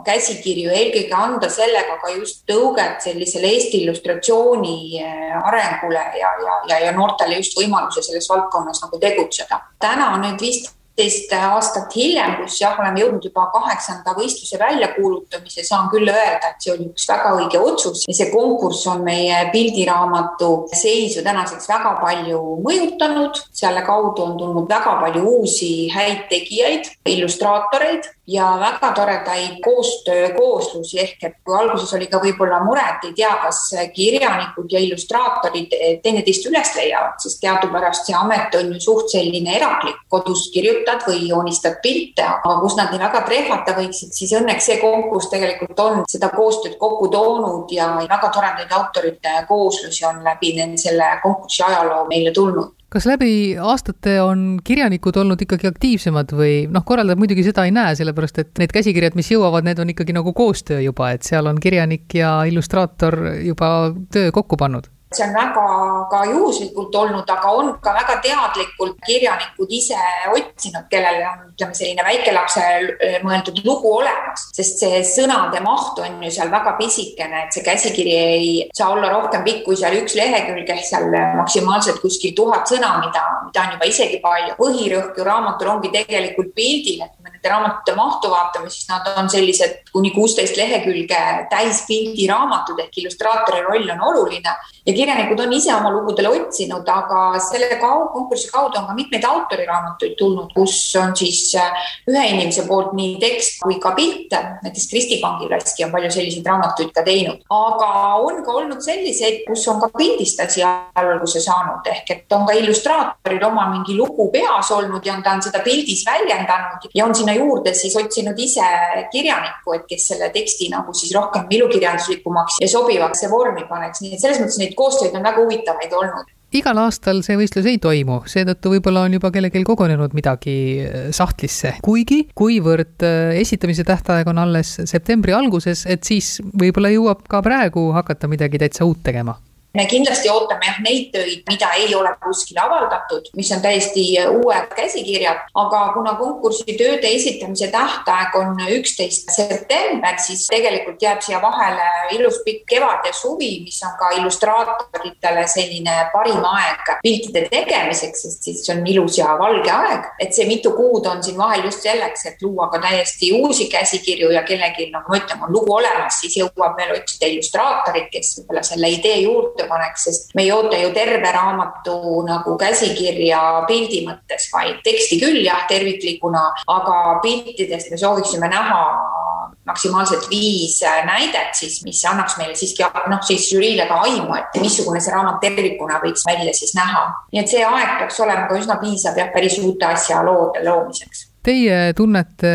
käsikirju, 0.07 0.71
eelkõige 0.73 1.17
anda 1.17 1.49
sellega 1.51 1.97
ka 2.01 2.13
just 2.15 2.43
tõuget 2.49 3.03
sellisele 3.05 3.51
Eesti 3.57 3.83
illustratsiooni 3.83 4.77
eh, 5.01 5.35
arengule 5.51 6.05
ja, 6.19 6.31
ja, 6.45 6.57
ja, 6.71 6.79
ja 6.87 6.95
noortele 6.95 7.41
just 7.41 7.57
võimaluse 7.59 8.05
selles 8.05 8.29
valdkonnas 8.29 8.81
nagu 8.85 8.99
tegutseda. 9.01 9.61
täna 9.79 10.13
nüüd 10.21 10.41
vist 10.41 10.76
viisteist 10.97 11.33
aastat 11.33 11.93
hiljem, 11.95 12.35
kus 12.41 12.57
jah, 12.61 12.77
oleme 12.79 13.01
jõudnud 13.01 13.25
juba 13.29 13.47
kaheksanda 13.53 14.15
võistluse 14.17 14.57
väljakuulutamise, 14.59 15.63
saan 15.63 15.89
küll 15.91 16.09
öelda, 16.09 16.51
et 16.51 16.63
see 16.63 16.73
oli 16.73 16.87
üks 16.89 17.07
väga 17.09 17.33
õige 17.37 17.61
otsus 17.61 18.05
ja 18.07 18.15
see 18.17 18.31
konkurss 18.31 18.87
on 18.89 19.03
meie 19.05 19.43
pildiraamatu 19.53 20.51
seisu 20.73 21.23
tänaseks 21.25 21.69
väga 21.69 21.97
palju 22.01 22.41
mõjutanud. 22.65 23.37
selle 23.53 23.81
kaudu 23.85 24.23
on 24.23 24.37
tulnud 24.37 24.69
väga 24.69 24.97
palju 25.01 25.23
uusi 25.37 25.89
häid 25.93 26.27
tegijaid, 26.29 26.89
illustraatoreid 27.05 28.09
ja 28.27 28.57
väga 28.59 28.91
toredaid 28.93 29.61
koostöökooslusi 29.63 30.99
ehk 30.99 31.23
et 31.23 31.35
kui 31.45 31.55
alguses 31.55 31.93
oli 31.93 32.07
ka 32.11 32.19
võib-olla 32.23 32.59
mure, 32.65 32.83
et 32.83 33.05
ei 33.07 33.13
tea, 33.21 33.31
kas 33.43 33.61
kirjanikud 33.95 34.71
ja 34.71 34.81
illustraatorid 34.83 35.75
teineteist 36.03 36.49
üles 36.49 36.73
leiavad, 36.75 37.15
sest 37.23 37.39
teadupärast 37.43 38.09
see 38.09 38.17
amet 38.17 38.55
on 38.59 38.73
ju 38.73 38.81
suht 38.83 39.13
selline 39.15 39.55
eraklik, 39.55 40.01
kodus 40.11 40.49
kirjutad 40.87 41.07
või 41.07 41.27
joonistad 41.27 41.79
pilte, 41.81 42.23
aga 42.23 42.59
kus 42.61 42.77
nad 42.77 42.91
nii 42.91 43.01
väga 43.01 43.21
trehvata 43.25 43.75
võiksid, 43.75 44.13
siis 44.13 44.31
õnneks 44.37 44.65
see 44.65 44.79
konkurss 44.79 45.29
tegelikult 45.29 45.79
on 45.79 46.03
seda 46.07 46.29
koostööd 46.29 46.77
kokku 46.79 47.09
toonud 47.11 47.71
ja 47.71 47.97
väga 48.07 48.29
toredaid 48.31 48.71
autorite 48.71 49.43
kooslusi 49.47 50.05
on 50.05 50.23
läbi 50.23 50.55
selle 50.77 51.19
konkursi 51.23 51.63
ajaloo 51.63 52.07
meile 52.07 52.31
tulnud. 52.31 52.73
Kas 52.89 53.05
läbi 53.05 53.57
aastate 53.59 54.21
on 54.21 54.59
kirjanikud 54.63 55.17
olnud 55.19 55.41
ikkagi 55.43 55.67
aktiivsemad 55.67 56.31
või 56.31 56.69
noh, 56.71 56.85
korraldajad 56.87 57.19
muidugi 57.19 57.43
seda 57.43 57.65
ei 57.67 57.73
näe, 57.75 57.95
sellepärast 57.99 58.39
et 58.39 58.53
need 58.61 58.71
käsikirjad, 58.71 59.17
mis 59.19 59.27
jõuavad, 59.33 59.67
need 59.67 59.79
on 59.83 59.91
ikkagi 59.91 60.15
nagu 60.15 60.31
koostöö 60.33 60.79
juba, 60.79 61.11
et 61.11 61.27
seal 61.27 61.51
on 61.51 61.59
kirjanik 61.59 62.15
ja 62.15 62.45
illustraator 62.47 63.19
juba 63.43 63.91
töö 64.13 64.31
kokku 64.31 64.55
pannud 64.55 64.87
see 65.13 65.23
on 65.23 65.33
väga 65.33 65.65
ka 66.11 66.23
juhuslikult 66.27 66.95
olnud, 66.95 67.29
aga 67.29 67.51
on 67.59 67.69
ka 67.83 67.93
väga 67.95 68.17
teadlikult 68.23 68.97
kirjanikud 69.07 69.71
ise 69.71 69.99
otsinud, 70.33 70.87
kellel 70.91 71.21
on, 71.29 71.45
ütleme, 71.53 71.77
selline 71.79 72.03
väikelapse 72.07 72.63
äh, 72.63 73.17
mõeldud 73.23 73.61
lugu 73.65 73.93
olemas, 73.99 74.47
sest 74.57 74.83
see 74.83 75.01
sõnade 75.07 75.61
maht 75.63 75.99
on 76.03 76.19
ju 76.25 76.31
seal 76.33 76.51
väga 76.51 76.75
pisikene, 76.79 77.45
et 77.45 77.55
see 77.55 77.65
käsikiri 77.65 78.17
ei 78.17 78.49
saa 78.75 78.91
olla 78.95 79.11
rohkem 79.13 79.45
pikk 79.47 79.63
kui 79.67 79.79
seal 79.79 79.95
üks 80.01 80.17
lehekülg 80.19 80.69
ehk 80.75 80.85
seal 80.89 81.07
maksimaalselt 81.39 82.01
kuskil 82.03 82.35
tuhat 82.35 82.67
sõna, 82.69 82.97
mida, 83.05 83.23
mida 83.47 83.63
on 83.63 83.77
juba 83.77 83.89
isegi 83.89 84.19
palju. 84.23 84.57
põhirõhk 84.59 85.17
ju 85.17 85.27
raamatul 85.27 85.71
ongi 85.77 85.93
tegelikult 85.93 86.51
pildil, 86.57 87.05
et 87.05 87.16
nende 87.37 87.49
raamatute 87.53 87.95
mahtu 87.95 88.31
vaatame, 88.31 88.69
siis 88.69 88.87
nad 88.89 89.07
on 89.17 89.29
sellised 89.29 89.91
kuni 89.93 90.11
kuusteist 90.11 90.57
lehekülge 90.57 91.19
täis 91.51 91.83
pildiraamatud 91.87 92.79
ehk 92.83 92.97
illustraatori 92.97 93.61
roll 93.67 93.89
on 93.93 94.01
oluline 94.09 94.55
ja 94.87 94.93
kirjanikud 94.93 95.39
on 95.39 95.53
ise 95.53 95.73
oma 95.75 95.91
lugudele 95.91 96.29
otsinud, 96.29 96.87
aga 96.87 97.39
selle 97.43 97.77
kau 97.81 98.07
konkursi 98.13 98.49
kaudu 98.51 98.79
on 98.79 98.87
ka 98.87 98.95
mitmeid 98.95 99.25
autoriraamatuid 99.27 100.15
tulnud, 100.17 100.53
kus 100.55 100.79
on 100.99 101.15
siis 101.15 101.51
äh, 101.59 101.87
ühe 102.09 102.23
inimese 102.31 102.65
poolt 102.67 102.93
nii 102.97 103.17
tekst 103.21 103.59
kui 103.63 103.79
ka 103.83 103.91
pilte. 103.97 104.39
näiteks 104.63 104.89
Kristi 104.89 105.19
Kangilaski 105.21 105.85
on 105.85 105.91
palju 105.91 106.11
selliseid 106.11 106.47
raamatuid 106.47 106.93
ka 106.95 107.03
teinud, 107.03 107.43
aga 107.49 107.91
on 108.23 108.43
ka 108.45 108.57
olnud 108.61 108.81
selliseid, 108.83 109.43
kus 109.47 109.67
on 109.67 109.81
ka 109.83 109.91
pildistasi 109.97 110.63
alguse 110.63 111.41
saanud 111.43 111.87
ehk 111.91 112.11
et 112.15 112.37
on 112.37 112.47
ka 112.47 112.55
illustraatoril 112.57 113.43
oma 113.49 113.67
mingi 113.73 113.97
lugu 113.97 114.29
peas 114.31 114.71
olnud 114.71 115.05
ja 115.05 115.19
ta 115.23 115.35
on 115.35 115.43
seda 115.43 115.61
pildis 115.65 116.05
väljendanud 116.07 116.87
ja 116.95 117.05
on 117.05 117.15
sinna 117.27 117.43
juurde 117.43 117.73
siis 117.75 117.95
otsinud 117.99 118.39
ise 118.39 118.63
kirjanikku, 119.11 119.75
et 119.75 119.85
kes 119.89 120.07
selle 120.13 120.29
teksti 120.31 120.69
nagu 120.71 120.93
siis 120.95 121.11
rohkem 121.15 121.47
ilukirjanduslikumaks 121.49 122.61
ja 122.61 122.69
sobivaks 122.71 123.25
vormi 123.31 123.65
paneks, 123.67 124.01
nii 124.01 124.15
et 124.15 124.23
selles 124.23 124.39
mõttes 124.41 124.59
neid 124.61 124.75
koostöid 124.77 125.15
on 125.17 125.27
väga 125.27 125.43
huvitavaid 125.43 125.95
olnud. 125.99 126.33
Igal 126.55 126.79
aastal 126.79 127.19
see 127.25 127.35
võistlus 127.35 127.65
ei 127.67 127.75
toimu, 127.83 128.21
seetõttu 128.31 128.71
võib-olla 128.71 129.01
on 129.03 129.17
juba 129.17 129.33
kellelgi 129.35 129.65
kogunenud 129.67 130.13
midagi 130.15 130.55
äh, 130.79 131.09
sahtlisse, 131.11 131.73
kuigi 131.83 132.21
kuivõrd 132.39 133.03
äh, 133.03 133.35
esitamise 133.41 133.83
tähtaeg 133.87 134.31
on 134.31 134.39
alles 134.45 134.77
septembri 134.87 135.35
alguses, 135.35 135.83
et 135.91 136.07
siis 136.07 136.37
võib-olla 136.55 136.93
jõuab 136.93 137.27
ka 137.27 137.43
praegu 137.43 137.89
hakata 137.97 138.31
midagi 138.31 138.63
täitsa 138.63 138.87
uut 138.87 139.03
tegema 139.03 139.35
me 139.77 139.85
kindlasti 139.85 140.29
ootame 140.33 140.65
jah 140.65 140.79
neid 140.81 141.11
töid, 141.13 141.43
mida 141.49 141.69
ei 141.77 141.93
ole 141.95 142.11
kuskil 142.23 142.57
avaldatud, 142.61 143.29
mis 143.37 143.51
on 143.53 143.61
täiesti 143.61 144.05
uued 144.25 144.71
käsikirjad, 144.77 145.43
aga 145.61 145.81
kuna 145.93 146.15
konkursi 146.19 146.77
tööde 146.79 147.11
esitamise 147.13 147.69
tähtaeg 147.73 148.35
on 148.39 148.57
üksteist 148.77 149.29
september, 149.35 150.17
siis 150.23 150.47
tegelikult 150.49 151.03
jääb 151.03 151.21
siia 151.25 151.41
vahele 151.43 151.85
ilus 152.17 152.41
pikk 152.45 152.65
kevad 152.73 153.05
ja 153.05 153.13
suvi, 153.13 153.51
mis 153.65 153.77
on 153.85 153.93
ka 153.99 154.11
illustraatoritele 154.17 155.45
selline 155.51 155.97
parim 156.13 156.45
aeg 156.49 156.93
piltide 157.03 157.45
tegemiseks, 157.51 158.25
sest 158.25 158.49
siis 158.49 158.65
on 158.73 158.81
ilus 158.87 159.19
ja 159.21 159.37
valge 159.39 159.71
aeg. 159.73 160.09
et 160.19 160.33
see 160.33 160.47
mitu 160.49 160.73
kuud 160.73 161.05
on 161.05 161.21
siin 161.23 161.37
vahel 161.37 161.67
just 161.67 161.85
selleks, 161.85 162.25
et 162.25 162.41
luua 162.41 162.69
ka 162.73 162.81
täiesti 162.81 163.31
uusi 163.37 163.69
käsikirju 163.69 164.31
ja 164.33 164.43
kellelgi, 164.47 164.89
nagu 164.91 165.13
ma 165.13 165.21
ütlen, 165.21 165.43
on 165.45 165.53
lugu 165.53 165.73
olemas, 165.77 166.19
siis 166.21 166.39
jõuab 166.41 166.77
veel 166.79 166.95
otsida 166.97 167.29
illustraatorit, 167.29 168.09
kes 168.11 168.33
võib-olla 168.39 168.63
selle 168.65 168.89
idee 168.97 169.21
juurde 169.21 169.66
ettepanek, 169.67 169.97
sest 169.97 170.33
me 170.35 170.43
ei 170.43 170.51
oota 170.51 170.77
ju 170.77 170.91
terve 170.93 171.31
raamatu 171.31 172.23
nagu 172.25 172.57
käsikirja 172.57 173.65
pildi 173.67 174.05
mõttes, 174.07 174.49
vaid 174.53 174.81
teksti 174.83 175.19
küll 175.19 175.43
jah, 175.43 175.67
terviklikuna, 175.67 176.43
aga 176.67 177.19
piltidest 177.21 177.91
me 177.91 177.97
sooviksime 177.97 178.47
näha 178.47 178.81
maksimaalselt 179.67 180.29
viis 180.29 180.79
näidet 181.05 181.55
siis, 181.55 181.81
mis 181.83 181.99
annaks 182.07 182.37
meile 182.37 182.55
siiski 182.55 182.85
noh, 183.11 183.21
siis 183.21 183.49
žüriile 183.51 183.87
ka 183.87 183.99
aimu, 184.07 184.33
et 184.39 184.59
missugune 184.63 185.01
see 185.03 185.11
raamat 185.11 185.41
tervikuna 185.43 185.99
võiks 186.03 186.23
välja 186.27 186.53
siis 186.55 186.75
näha. 186.75 187.07
nii 187.33 187.43
et 187.43 187.51
see 187.51 187.65
aeg 187.65 187.97
peaks 187.99 188.19
olema 188.23 188.47
ka 188.47 188.59
üsna 188.59 188.79
piisav 188.79 189.19
jah, 189.19 189.33
päris 189.33 189.59
uute 189.59 189.89
asja 189.91 190.23
loode 190.23 190.63
loomiseks 190.63 191.26
Teie 191.47 191.93
tunnete 191.95 192.49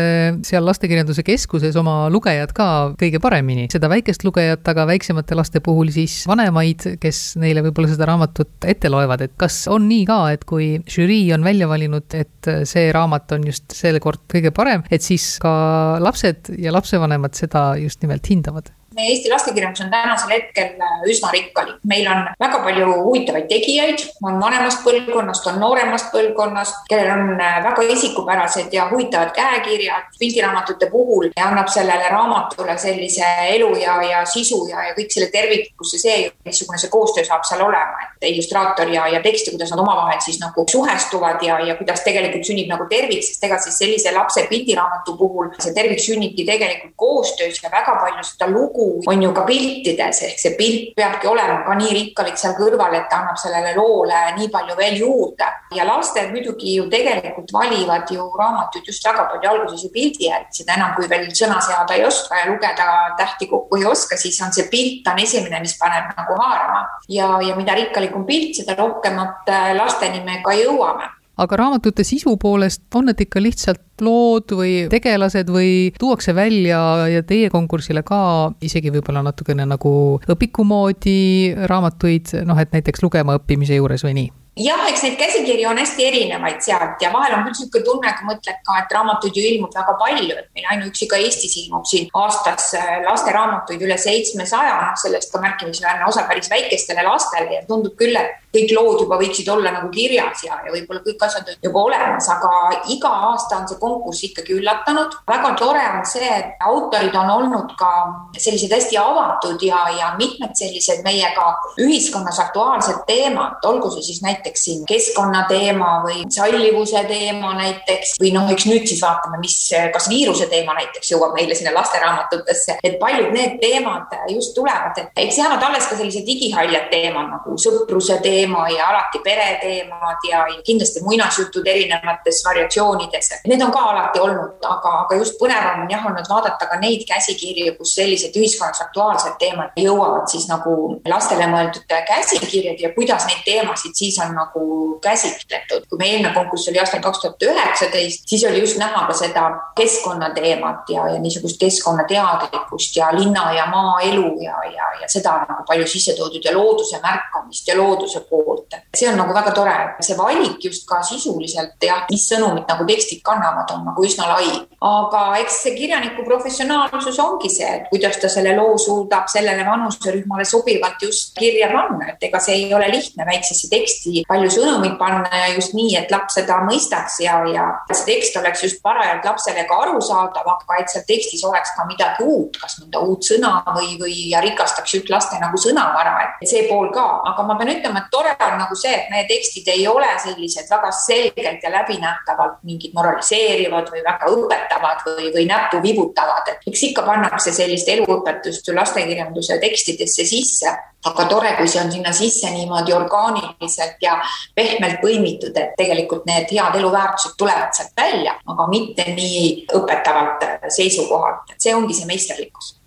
seal 0.45 0.67
Lastekirjanduse 0.67 1.23
Keskuses 1.25 1.73
oma 1.81 2.11
lugejad 2.13 2.51
ka 2.53 2.67
kõige 2.99 3.17
paremini, 3.23 3.65
seda 3.73 3.89
väikest 3.89 4.21
lugejat, 4.27 4.61
aga 4.69 4.85
väiksemate 4.85 5.33
laste 5.33 5.63
puhul 5.65 5.89
siis 5.95 6.19
vanemaid, 6.29 6.85
kes 7.01 7.23
neile 7.41 7.63
võib-olla 7.65 7.89
seda 7.89 8.05
raamatut 8.11 8.67
ette 8.69 8.91
loevad, 8.93 9.25
et 9.25 9.33
kas 9.41 9.63
on 9.73 9.87
nii 9.89 10.05
ka, 10.05 10.19
et 10.35 10.45
kui 10.45 10.67
žürii 10.85 11.25
on 11.33 11.41
välja 11.47 11.71
valinud, 11.71 12.05
et 12.19 12.51
see 12.69 12.85
raamat 12.93 13.33
on 13.33 13.49
just 13.49 13.73
seekord 13.73 14.27
kõige 14.29 14.53
parem, 14.53 14.85
et 14.93 15.01
siis 15.01 15.39
ka 15.41 15.55
lapsed 16.03 16.53
ja 16.61 16.75
lapsevanemad 16.77 17.33
seda 17.39 17.71
just 17.81 18.05
nimelt 18.05 18.29
hindavad? 18.29 18.69
Meie 18.95 19.13
Eesti 19.13 19.29
lastekirjandus 19.31 19.81
on 19.85 19.91
tänasel 19.91 20.31
hetkel 20.33 20.81
äh, 20.81 21.01
üsna 21.09 21.31
rikkalik, 21.33 21.79
meil 21.87 22.07
on 22.11 22.27
väga 22.39 22.59
palju 22.65 22.89
huvitavaid 23.07 23.47
tegijaid, 23.49 24.05
on 24.23 24.39
vanemast 24.41 24.83
põlvkonnast, 24.85 25.47
on 25.51 25.59
nooremast 25.61 26.11
põlvkonnast, 26.13 26.83
kellel 26.89 27.11
on 27.13 27.41
äh, 27.41 27.59
väga 27.65 27.85
isikupärased 27.95 28.73
ja 28.73 28.87
huvitavad 28.91 29.33
käekirjad. 29.35 30.11
pildiraamatute 30.19 30.89
puhul 30.91 31.29
annab 31.45 31.67
sellele 31.67 32.09
raamatule 32.09 32.77
sellise 32.77 33.25
elu 33.55 33.69
ja, 33.81 33.95
ja 34.03 34.25
sisu 34.25 34.63
ja, 34.69 34.83
ja 34.87 34.93
kõik 34.97 35.11
selle 35.13 35.29
terviklikkuse 35.33 35.99
see, 35.99 36.29
missugune 36.45 36.79
see 36.79 36.91
koostöö 36.93 37.25
saab 37.27 37.43
seal 37.47 37.63
olema, 37.65 38.05
et 38.05 38.27
illustraator 38.29 38.89
ja, 38.93 39.07
ja 39.11 39.21
tekst 39.23 39.47
ja 39.47 39.55
kuidas 39.55 39.73
nad 39.73 39.83
omavahel 39.83 40.21
siis 40.23 40.39
nagu 40.41 40.65
suhestuvad 40.69 41.43
ja, 41.43 41.59
ja 41.67 41.75
kuidas 41.79 42.03
tegelikult 42.05 42.47
sünnib 42.47 42.69
nagu 42.71 42.87
tervik, 42.91 43.23
sest 43.25 43.43
ega 43.43 43.59
siis 43.63 43.77
sellise 43.81 44.13
lapse 44.15 44.45
pildiraamatu 44.49 45.17
puhul 45.17 45.51
see 45.57 45.73
tervik 45.75 46.01
sünnibki 46.03 46.45
tegelikult 46.47 46.95
koostöös 46.95 47.59
ja 47.63 47.71
väga 47.73 47.97
palju 48.01 48.23
seda 48.27 48.49
lugu 48.51 48.82
lugu 48.83 49.01
on 49.07 49.21
ju 49.21 49.33
ka 49.33 49.43
piltides, 49.45 50.21
ehk 50.23 50.39
see 50.39 50.55
pilt 50.57 50.95
peabki 50.95 51.27
olema 51.27 51.63
ka 51.65 51.75
nii 51.75 51.93
rikkalik 51.97 52.37
seal 52.37 52.55
kõrval, 52.57 52.95
et 52.97 53.07
ta 53.09 53.21
annab 53.21 53.37
sellele 53.37 53.73
loole 53.77 54.19
nii 54.37 54.49
palju 54.49 54.75
veel 54.77 54.97
juurde. 54.99 55.45
ja 55.73 55.85
lastel 55.85 56.29
muidugi 56.31 56.75
ju 56.75 56.89
tegelikult 56.89 57.49
valivad 57.53 58.11
ju 58.11 58.27
raamatuid 58.39 58.85
just 58.87 59.05
väga 59.05 59.25
palju 59.31 59.49
alguses 59.49 59.83
ju 59.83 59.89
pildi 59.89 60.27
järgi, 60.29 60.51
seda 60.59 60.75
enam, 60.75 60.93
kui 60.95 61.09
veel 61.09 61.25
sõna 61.31 61.59
seada 61.61 61.95
ei 61.95 62.05
oska 62.05 62.37
ja 62.37 62.45
lugeda 62.51 63.15
tähti 63.17 63.47
kokku 63.47 63.77
ei 63.77 63.85
oska, 63.85 64.17
siis 64.17 64.41
on 64.41 64.53
see 64.53 64.69
pilt 64.69 65.07
on 65.07 65.19
esimene, 65.19 65.59
mis 65.59 65.77
paneb 65.79 66.13
nagu 66.17 66.37
haarama. 66.41 66.85
ja, 67.09 67.39
ja 67.41 67.55
mida 67.55 67.75
rikkalikum 67.75 68.25
pilt, 68.25 68.55
seda 68.61 68.77
rohkemat 68.77 69.49
äh, 69.49 69.73
lasteni 69.75 70.23
me 70.23 70.41
ka 70.45 70.53
jõuame 70.53 71.09
aga 71.37 71.57
raamatute 71.57 72.05
sisu 72.05 72.35
poolest 72.41 72.83
on 72.95 73.09
need 73.09 73.23
ikka 73.25 73.41
lihtsalt 73.41 73.81
lood 74.03 74.53
või 74.57 74.73
tegelased 74.91 75.49
või 75.53 75.71
tuuakse 75.99 76.35
välja 76.35 76.81
ja 77.09 77.23
teie 77.25 77.49
konkursile 77.53 78.03
ka 78.05 78.51
isegi 78.61 78.93
võib-olla 78.93 79.23
natukene 79.25 79.65
nagu 79.69 79.93
õpiku 80.29 80.65
moodi 80.67 81.53
raamatuid, 81.69 82.35
noh, 82.45 82.59
et 82.59 82.73
näiteks 82.75 83.05
lugema 83.05 83.37
õppimise 83.39 83.77
juures 83.79 84.05
või 84.05 84.17
nii? 84.21 84.31
jah, 84.59 84.83
eks 84.89 85.01
neid 85.01 85.15
käsikirju 85.17 85.65
on 85.69 85.79
hästi 85.81 86.05
erinevaid 86.05 86.59
sealt 86.61 87.01
ja 87.01 87.09
vahel 87.13 87.33
on 87.33 87.47
küll 87.47 87.55
niisugune 87.55 87.85
tunne, 87.87 88.11
kui 88.17 88.27
mõtled 88.27 88.59
ka, 88.67 88.75
et 88.83 88.93
raamatuid 88.93 89.37
ju 89.39 89.45
ilmub 89.49 89.73
väga 89.73 89.95
palju, 90.01 90.35
et 90.37 90.49
meil 90.53 90.67
ainuüksi 90.75 91.07
ka 91.09 91.17
Eestis 91.17 91.55
ilmub 91.63 91.87
siin 91.89 92.05
aastas 92.21 92.69
äh, 92.77 92.99
lasteraamatuid 93.07 93.81
üle 93.87 93.97
seitsmesaja, 93.97 94.75
noh 94.83 95.01
sellest 95.01 95.33
ka 95.33 95.41
märkimisväärne 95.41 96.05
osa 96.05 96.27
päris 96.29 96.51
väikestele 96.53 97.05
lastele 97.07 97.57
ja 97.57 97.65
tundub 97.69 97.97
küll, 97.97 98.13
et 98.19 98.42
kõik 98.53 98.73
lood 98.77 99.01
juba 99.01 99.17
võiksid 99.21 99.49
olla 99.49 99.71
nagu 99.73 99.89
kirjas 99.93 100.43
ja, 100.45 100.59
ja 100.65 100.73
võib-olla 100.73 101.01
kõik 101.05 101.23
asjad 101.25 101.49
juba 101.63 101.85
olemas, 101.87 102.27
aga 102.29 102.51
iga 102.93 103.09
aasta 103.29 103.61
on 103.61 103.67
see 103.69 103.79
konkurss 103.81 104.27
ikkagi 104.29 104.57
üllatanud. 104.59 105.15
väga 105.27 105.53
tore 105.59 105.83
on 105.97 106.05
see, 106.07 106.27
et 106.27 106.61
autorid 106.61 107.15
on 107.17 107.31
olnud 107.37 107.73
ka 107.79 107.91
sellised 108.37 108.73
hästi 108.73 108.99
avatud 109.01 109.61
ja, 109.65 109.81
ja 109.97 110.11
mitmed 110.19 110.53
sellised 110.57 111.01
meiega 111.05 111.47
ühiskonnas 111.81 112.39
aktuaalsed 112.43 113.03
teemad, 113.09 113.57
olgu 113.65 113.89
see 113.95 114.05
siis 114.09 114.21
näiteks 114.25 114.67
siin 114.67 114.85
keskkonnateema 114.89 115.91
või 116.05 116.23
sallivuse 116.33 117.03
teema 117.09 117.55
näiteks 117.57 118.17
või 118.21 118.33
noh, 118.35 118.49
eks 118.53 118.67
nüüd 118.69 118.87
siis 118.89 119.01
vaatame, 119.03 119.41
mis, 119.41 119.57
kas 119.93 120.09
viiruse 120.11 120.47
teema 120.51 120.77
näiteks 120.77 121.13
jõuab 121.15 121.33
meile 121.37 121.57
sinna 121.57 121.73
lasteraamatutesse, 121.75 122.77
et 122.83 122.99
paljud 123.01 123.33
need 123.33 123.57
teemad 123.63 124.13
just 124.29 124.53
tulevad, 124.57 124.97
et 125.01 125.25
eks 125.25 125.41
jäävad 125.41 125.65
alles 125.65 125.89
ka 125.89 125.97
sellised 125.97 126.27
digihaljad 126.27 126.89
teemad 126.93 127.31
nagu 127.33 127.57
sõpruse 127.59 128.19
teema 128.23 128.42
ja 128.77 128.89
alati 128.89 129.19
pereteemad 129.23 130.27
ja, 130.29 130.45
ja 130.47 130.61
kindlasti 130.63 131.03
muinasjutud 131.03 131.67
erinevates 131.67 132.41
variatsioonides. 132.45 133.29
Need 133.47 133.61
on 133.61 133.71
ka 133.71 133.83
alati 133.91 134.19
olnud, 134.19 134.57
aga, 134.69 134.93
aga 135.03 135.19
just 135.19 135.37
põnevam 135.41 135.83
on 135.83 135.91
jah 135.91 136.05
olnud 136.05 136.29
vaadata 136.29 136.69
ka 136.71 136.79
neid 136.81 137.05
käsikirju, 137.09 137.75
kus 137.77 137.95
sellised 137.95 138.35
ühiskonnas 138.39 138.81
aktuaalsed 138.87 139.37
teemad 139.39 139.75
jõuavad 139.79 140.27
siis 140.31 140.47
nagu 140.49 140.99
lastele 141.09 141.47
mõeldud 141.51 141.85
käsikirjad 142.07 142.79
ja 142.79 142.93
kuidas 142.95 143.27
neid 143.29 143.43
teemasid 143.45 143.95
siis 143.97 144.19
on 144.23 144.35
nagu 144.35 144.63
käsitletud. 145.03 145.87
kui 145.89 145.97
meie 145.99 146.13
eelmine 146.13 146.33
konkurss 146.33 146.69
oli 146.69 146.79
aastal 146.79 147.01
kaks 147.01 147.19
tuhat 147.21 147.43
üheksateist, 147.43 148.27
siis 148.27 148.43
oli 148.49 148.59
just 148.59 148.77
näha 148.77 149.05
ka 149.07 149.13
seda 149.17 149.43
keskkonnateemat 149.77 150.89
ja, 150.89 151.07
ja 151.13 151.19
niisugust 151.19 151.59
keskkonnateadlikkust 151.59 152.95
ja 152.97 153.09
linna 153.15 153.53
ja 153.53 153.65
maaelu 153.71 154.27
ja, 154.41 154.57
ja, 154.75 154.89
ja 155.01 155.09
seda 155.09 155.33
on 155.39 155.45
nagu 155.49 155.65
palju 155.67 155.87
sisse 155.87 156.15
toodud 156.17 156.45
ja 156.45 156.53
looduse 156.57 156.99
märkamist 157.03 157.67
ja 157.67 157.77
looduse 157.77 158.23
poolt. 158.33 158.77
see 158.95 159.09
on 159.09 159.17
nagu 159.17 159.33
väga 159.35 159.53
tore, 159.55 159.75
see 160.01 160.17
valik 160.17 160.57
just 160.63 160.87
ka 160.89 161.01
sisuliselt 161.05 161.81
jah, 161.81 162.03
mis 162.11 162.25
sõnumit 162.29 162.69
nagu 162.69 162.85
tekstid 162.89 163.21
kannavad, 163.25 163.69
on 163.75 163.85
nagu 163.89 164.05
üsna 164.05 164.29
lai. 164.33 164.49
aga 164.83 165.23
eks 165.41 165.61
see 165.63 165.75
kirjaniku 165.77 166.25
professionaalsus 166.27 167.19
ongi 167.23 167.51
see, 167.53 167.69
et 167.79 167.89
kuidas 167.91 168.19
ta 168.21 168.29
selle 168.31 168.55
loo 168.57 168.77
suudab 168.77 169.29
sellele 169.31 169.65
vanuserühmale 169.67 170.45
sobivalt 170.47 171.01
just 171.01 171.37
kirja 171.39 171.69
panna, 171.73 172.13
et 172.13 172.27
ega 172.29 172.41
see 172.43 172.57
ei 172.63 172.73
ole 172.73 172.89
lihtne 172.91 173.27
väiksesse 173.29 173.69
teksti 173.71 174.25
palju 174.29 174.51
sõnumeid 174.57 174.97
panna 175.01 175.43
ja 175.43 175.53
just 175.55 175.75
nii, 175.77 175.95
et 175.99 176.11
laps 176.13 176.37
seda 176.39 176.59
mõistaks 176.67 177.19
ja, 177.23 177.39
ja 177.53 177.69
see 177.91 178.07
tekst 178.13 178.37
oleks 178.39 178.65
just 178.67 178.81
parajalt 178.85 179.25
lapsele 179.27 179.65
ka 179.69 179.79
arusaadav, 179.85 180.47
aga 180.55 180.79
et 180.81 180.91
seal 180.91 181.05
tekstis 181.07 181.43
oleks 181.47 181.73
ka 181.77 181.87
midagi 181.89 182.25
uut, 182.27 182.57
kas 182.61 182.77
mõnda 182.81 183.03
uut 183.05 183.25
sõna 183.27 183.55
või, 183.73 183.93
või 184.01 184.15
ja 184.31 184.41
rikastaks 184.43 184.97
just 184.97 185.11
laste 185.13 185.39
nagu 185.41 185.59
sõnavara, 185.59 186.15
et 186.41 186.49
see 186.49 186.65
pool 186.69 186.91
ka, 186.95 187.05
aga 187.31 187.45
ma 187.47 187.57
pean 187.59 187.73
ütlema, 187.75 188.03
et 188.03 188.11
tore 188.13 188.22
on 188.23 188.57
nagu 188.59 188.75
see, 188.77 188.93
et 188.93 189.09
meie 189.11 189.25
tekstid 189.29 189.67
ei 189.73 189.85
ole 189.87 190.07
sellised 190.23 190.69
väga 190.69 190.91
selgelt 190.95 191.63
ja 191.63 191.71
läbinähtavalt 191.73 192.63
mingid 192.67 192.95
moraliseerivad 192.95 193.91
või 193.93 194.03
väga 194.05 194.31
õpetavad 194.31 195.03
või, 195.07 195.29
või 195.35 195.45
näppu 195.49 195.81
vibutavad, 195.83 196.49
et 196.51 196.67
eks 196.71 196.83
ikka 196.89 197.05
pannakse 197.07 197.53
sellist 197.55 197.89
eluõpetust 197.95 198.67
ju 198.67 198.75
lastekirjanduse 198.75 199.59
tekstidesse 199.61 200.25
sisse? 200.27 200.73
Aga 201.03 201.25
tore, 201.27 201.49
kui 201.57 201.67
see 201.67 201.81
on 201.81 201.89
sinna 201.91 202.13
sisse 202.15 202.47
niimoodi 202.53 202.93
orgaaniliselt 202.95 203.99
ja 204.01 204.13
pehmelt 204.55 205.01
põimitud, 205.01 205.51
et 205.59 205.73
tegelikult 205.79 206.23
need 206.29 206.47
head 206.55 206.77
eluväärtused 206.79 207.35
tulevad 207.37 207.75
sealt 207.75 207.91
välja, 207.99 208.37
aga 208.47 208.67
mitte 208.71 209.09
nii 209.11 209.49
õpetavalt 209.81 210.47
seisukohalt, 210.71 211.51
et 211.51 211.59
see 211.59 211.75
ongi 211.75 211.97
see 211.97 212.07
meisterlikkus. 212.07 212.77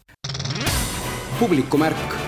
publikumärk 1.37 2.26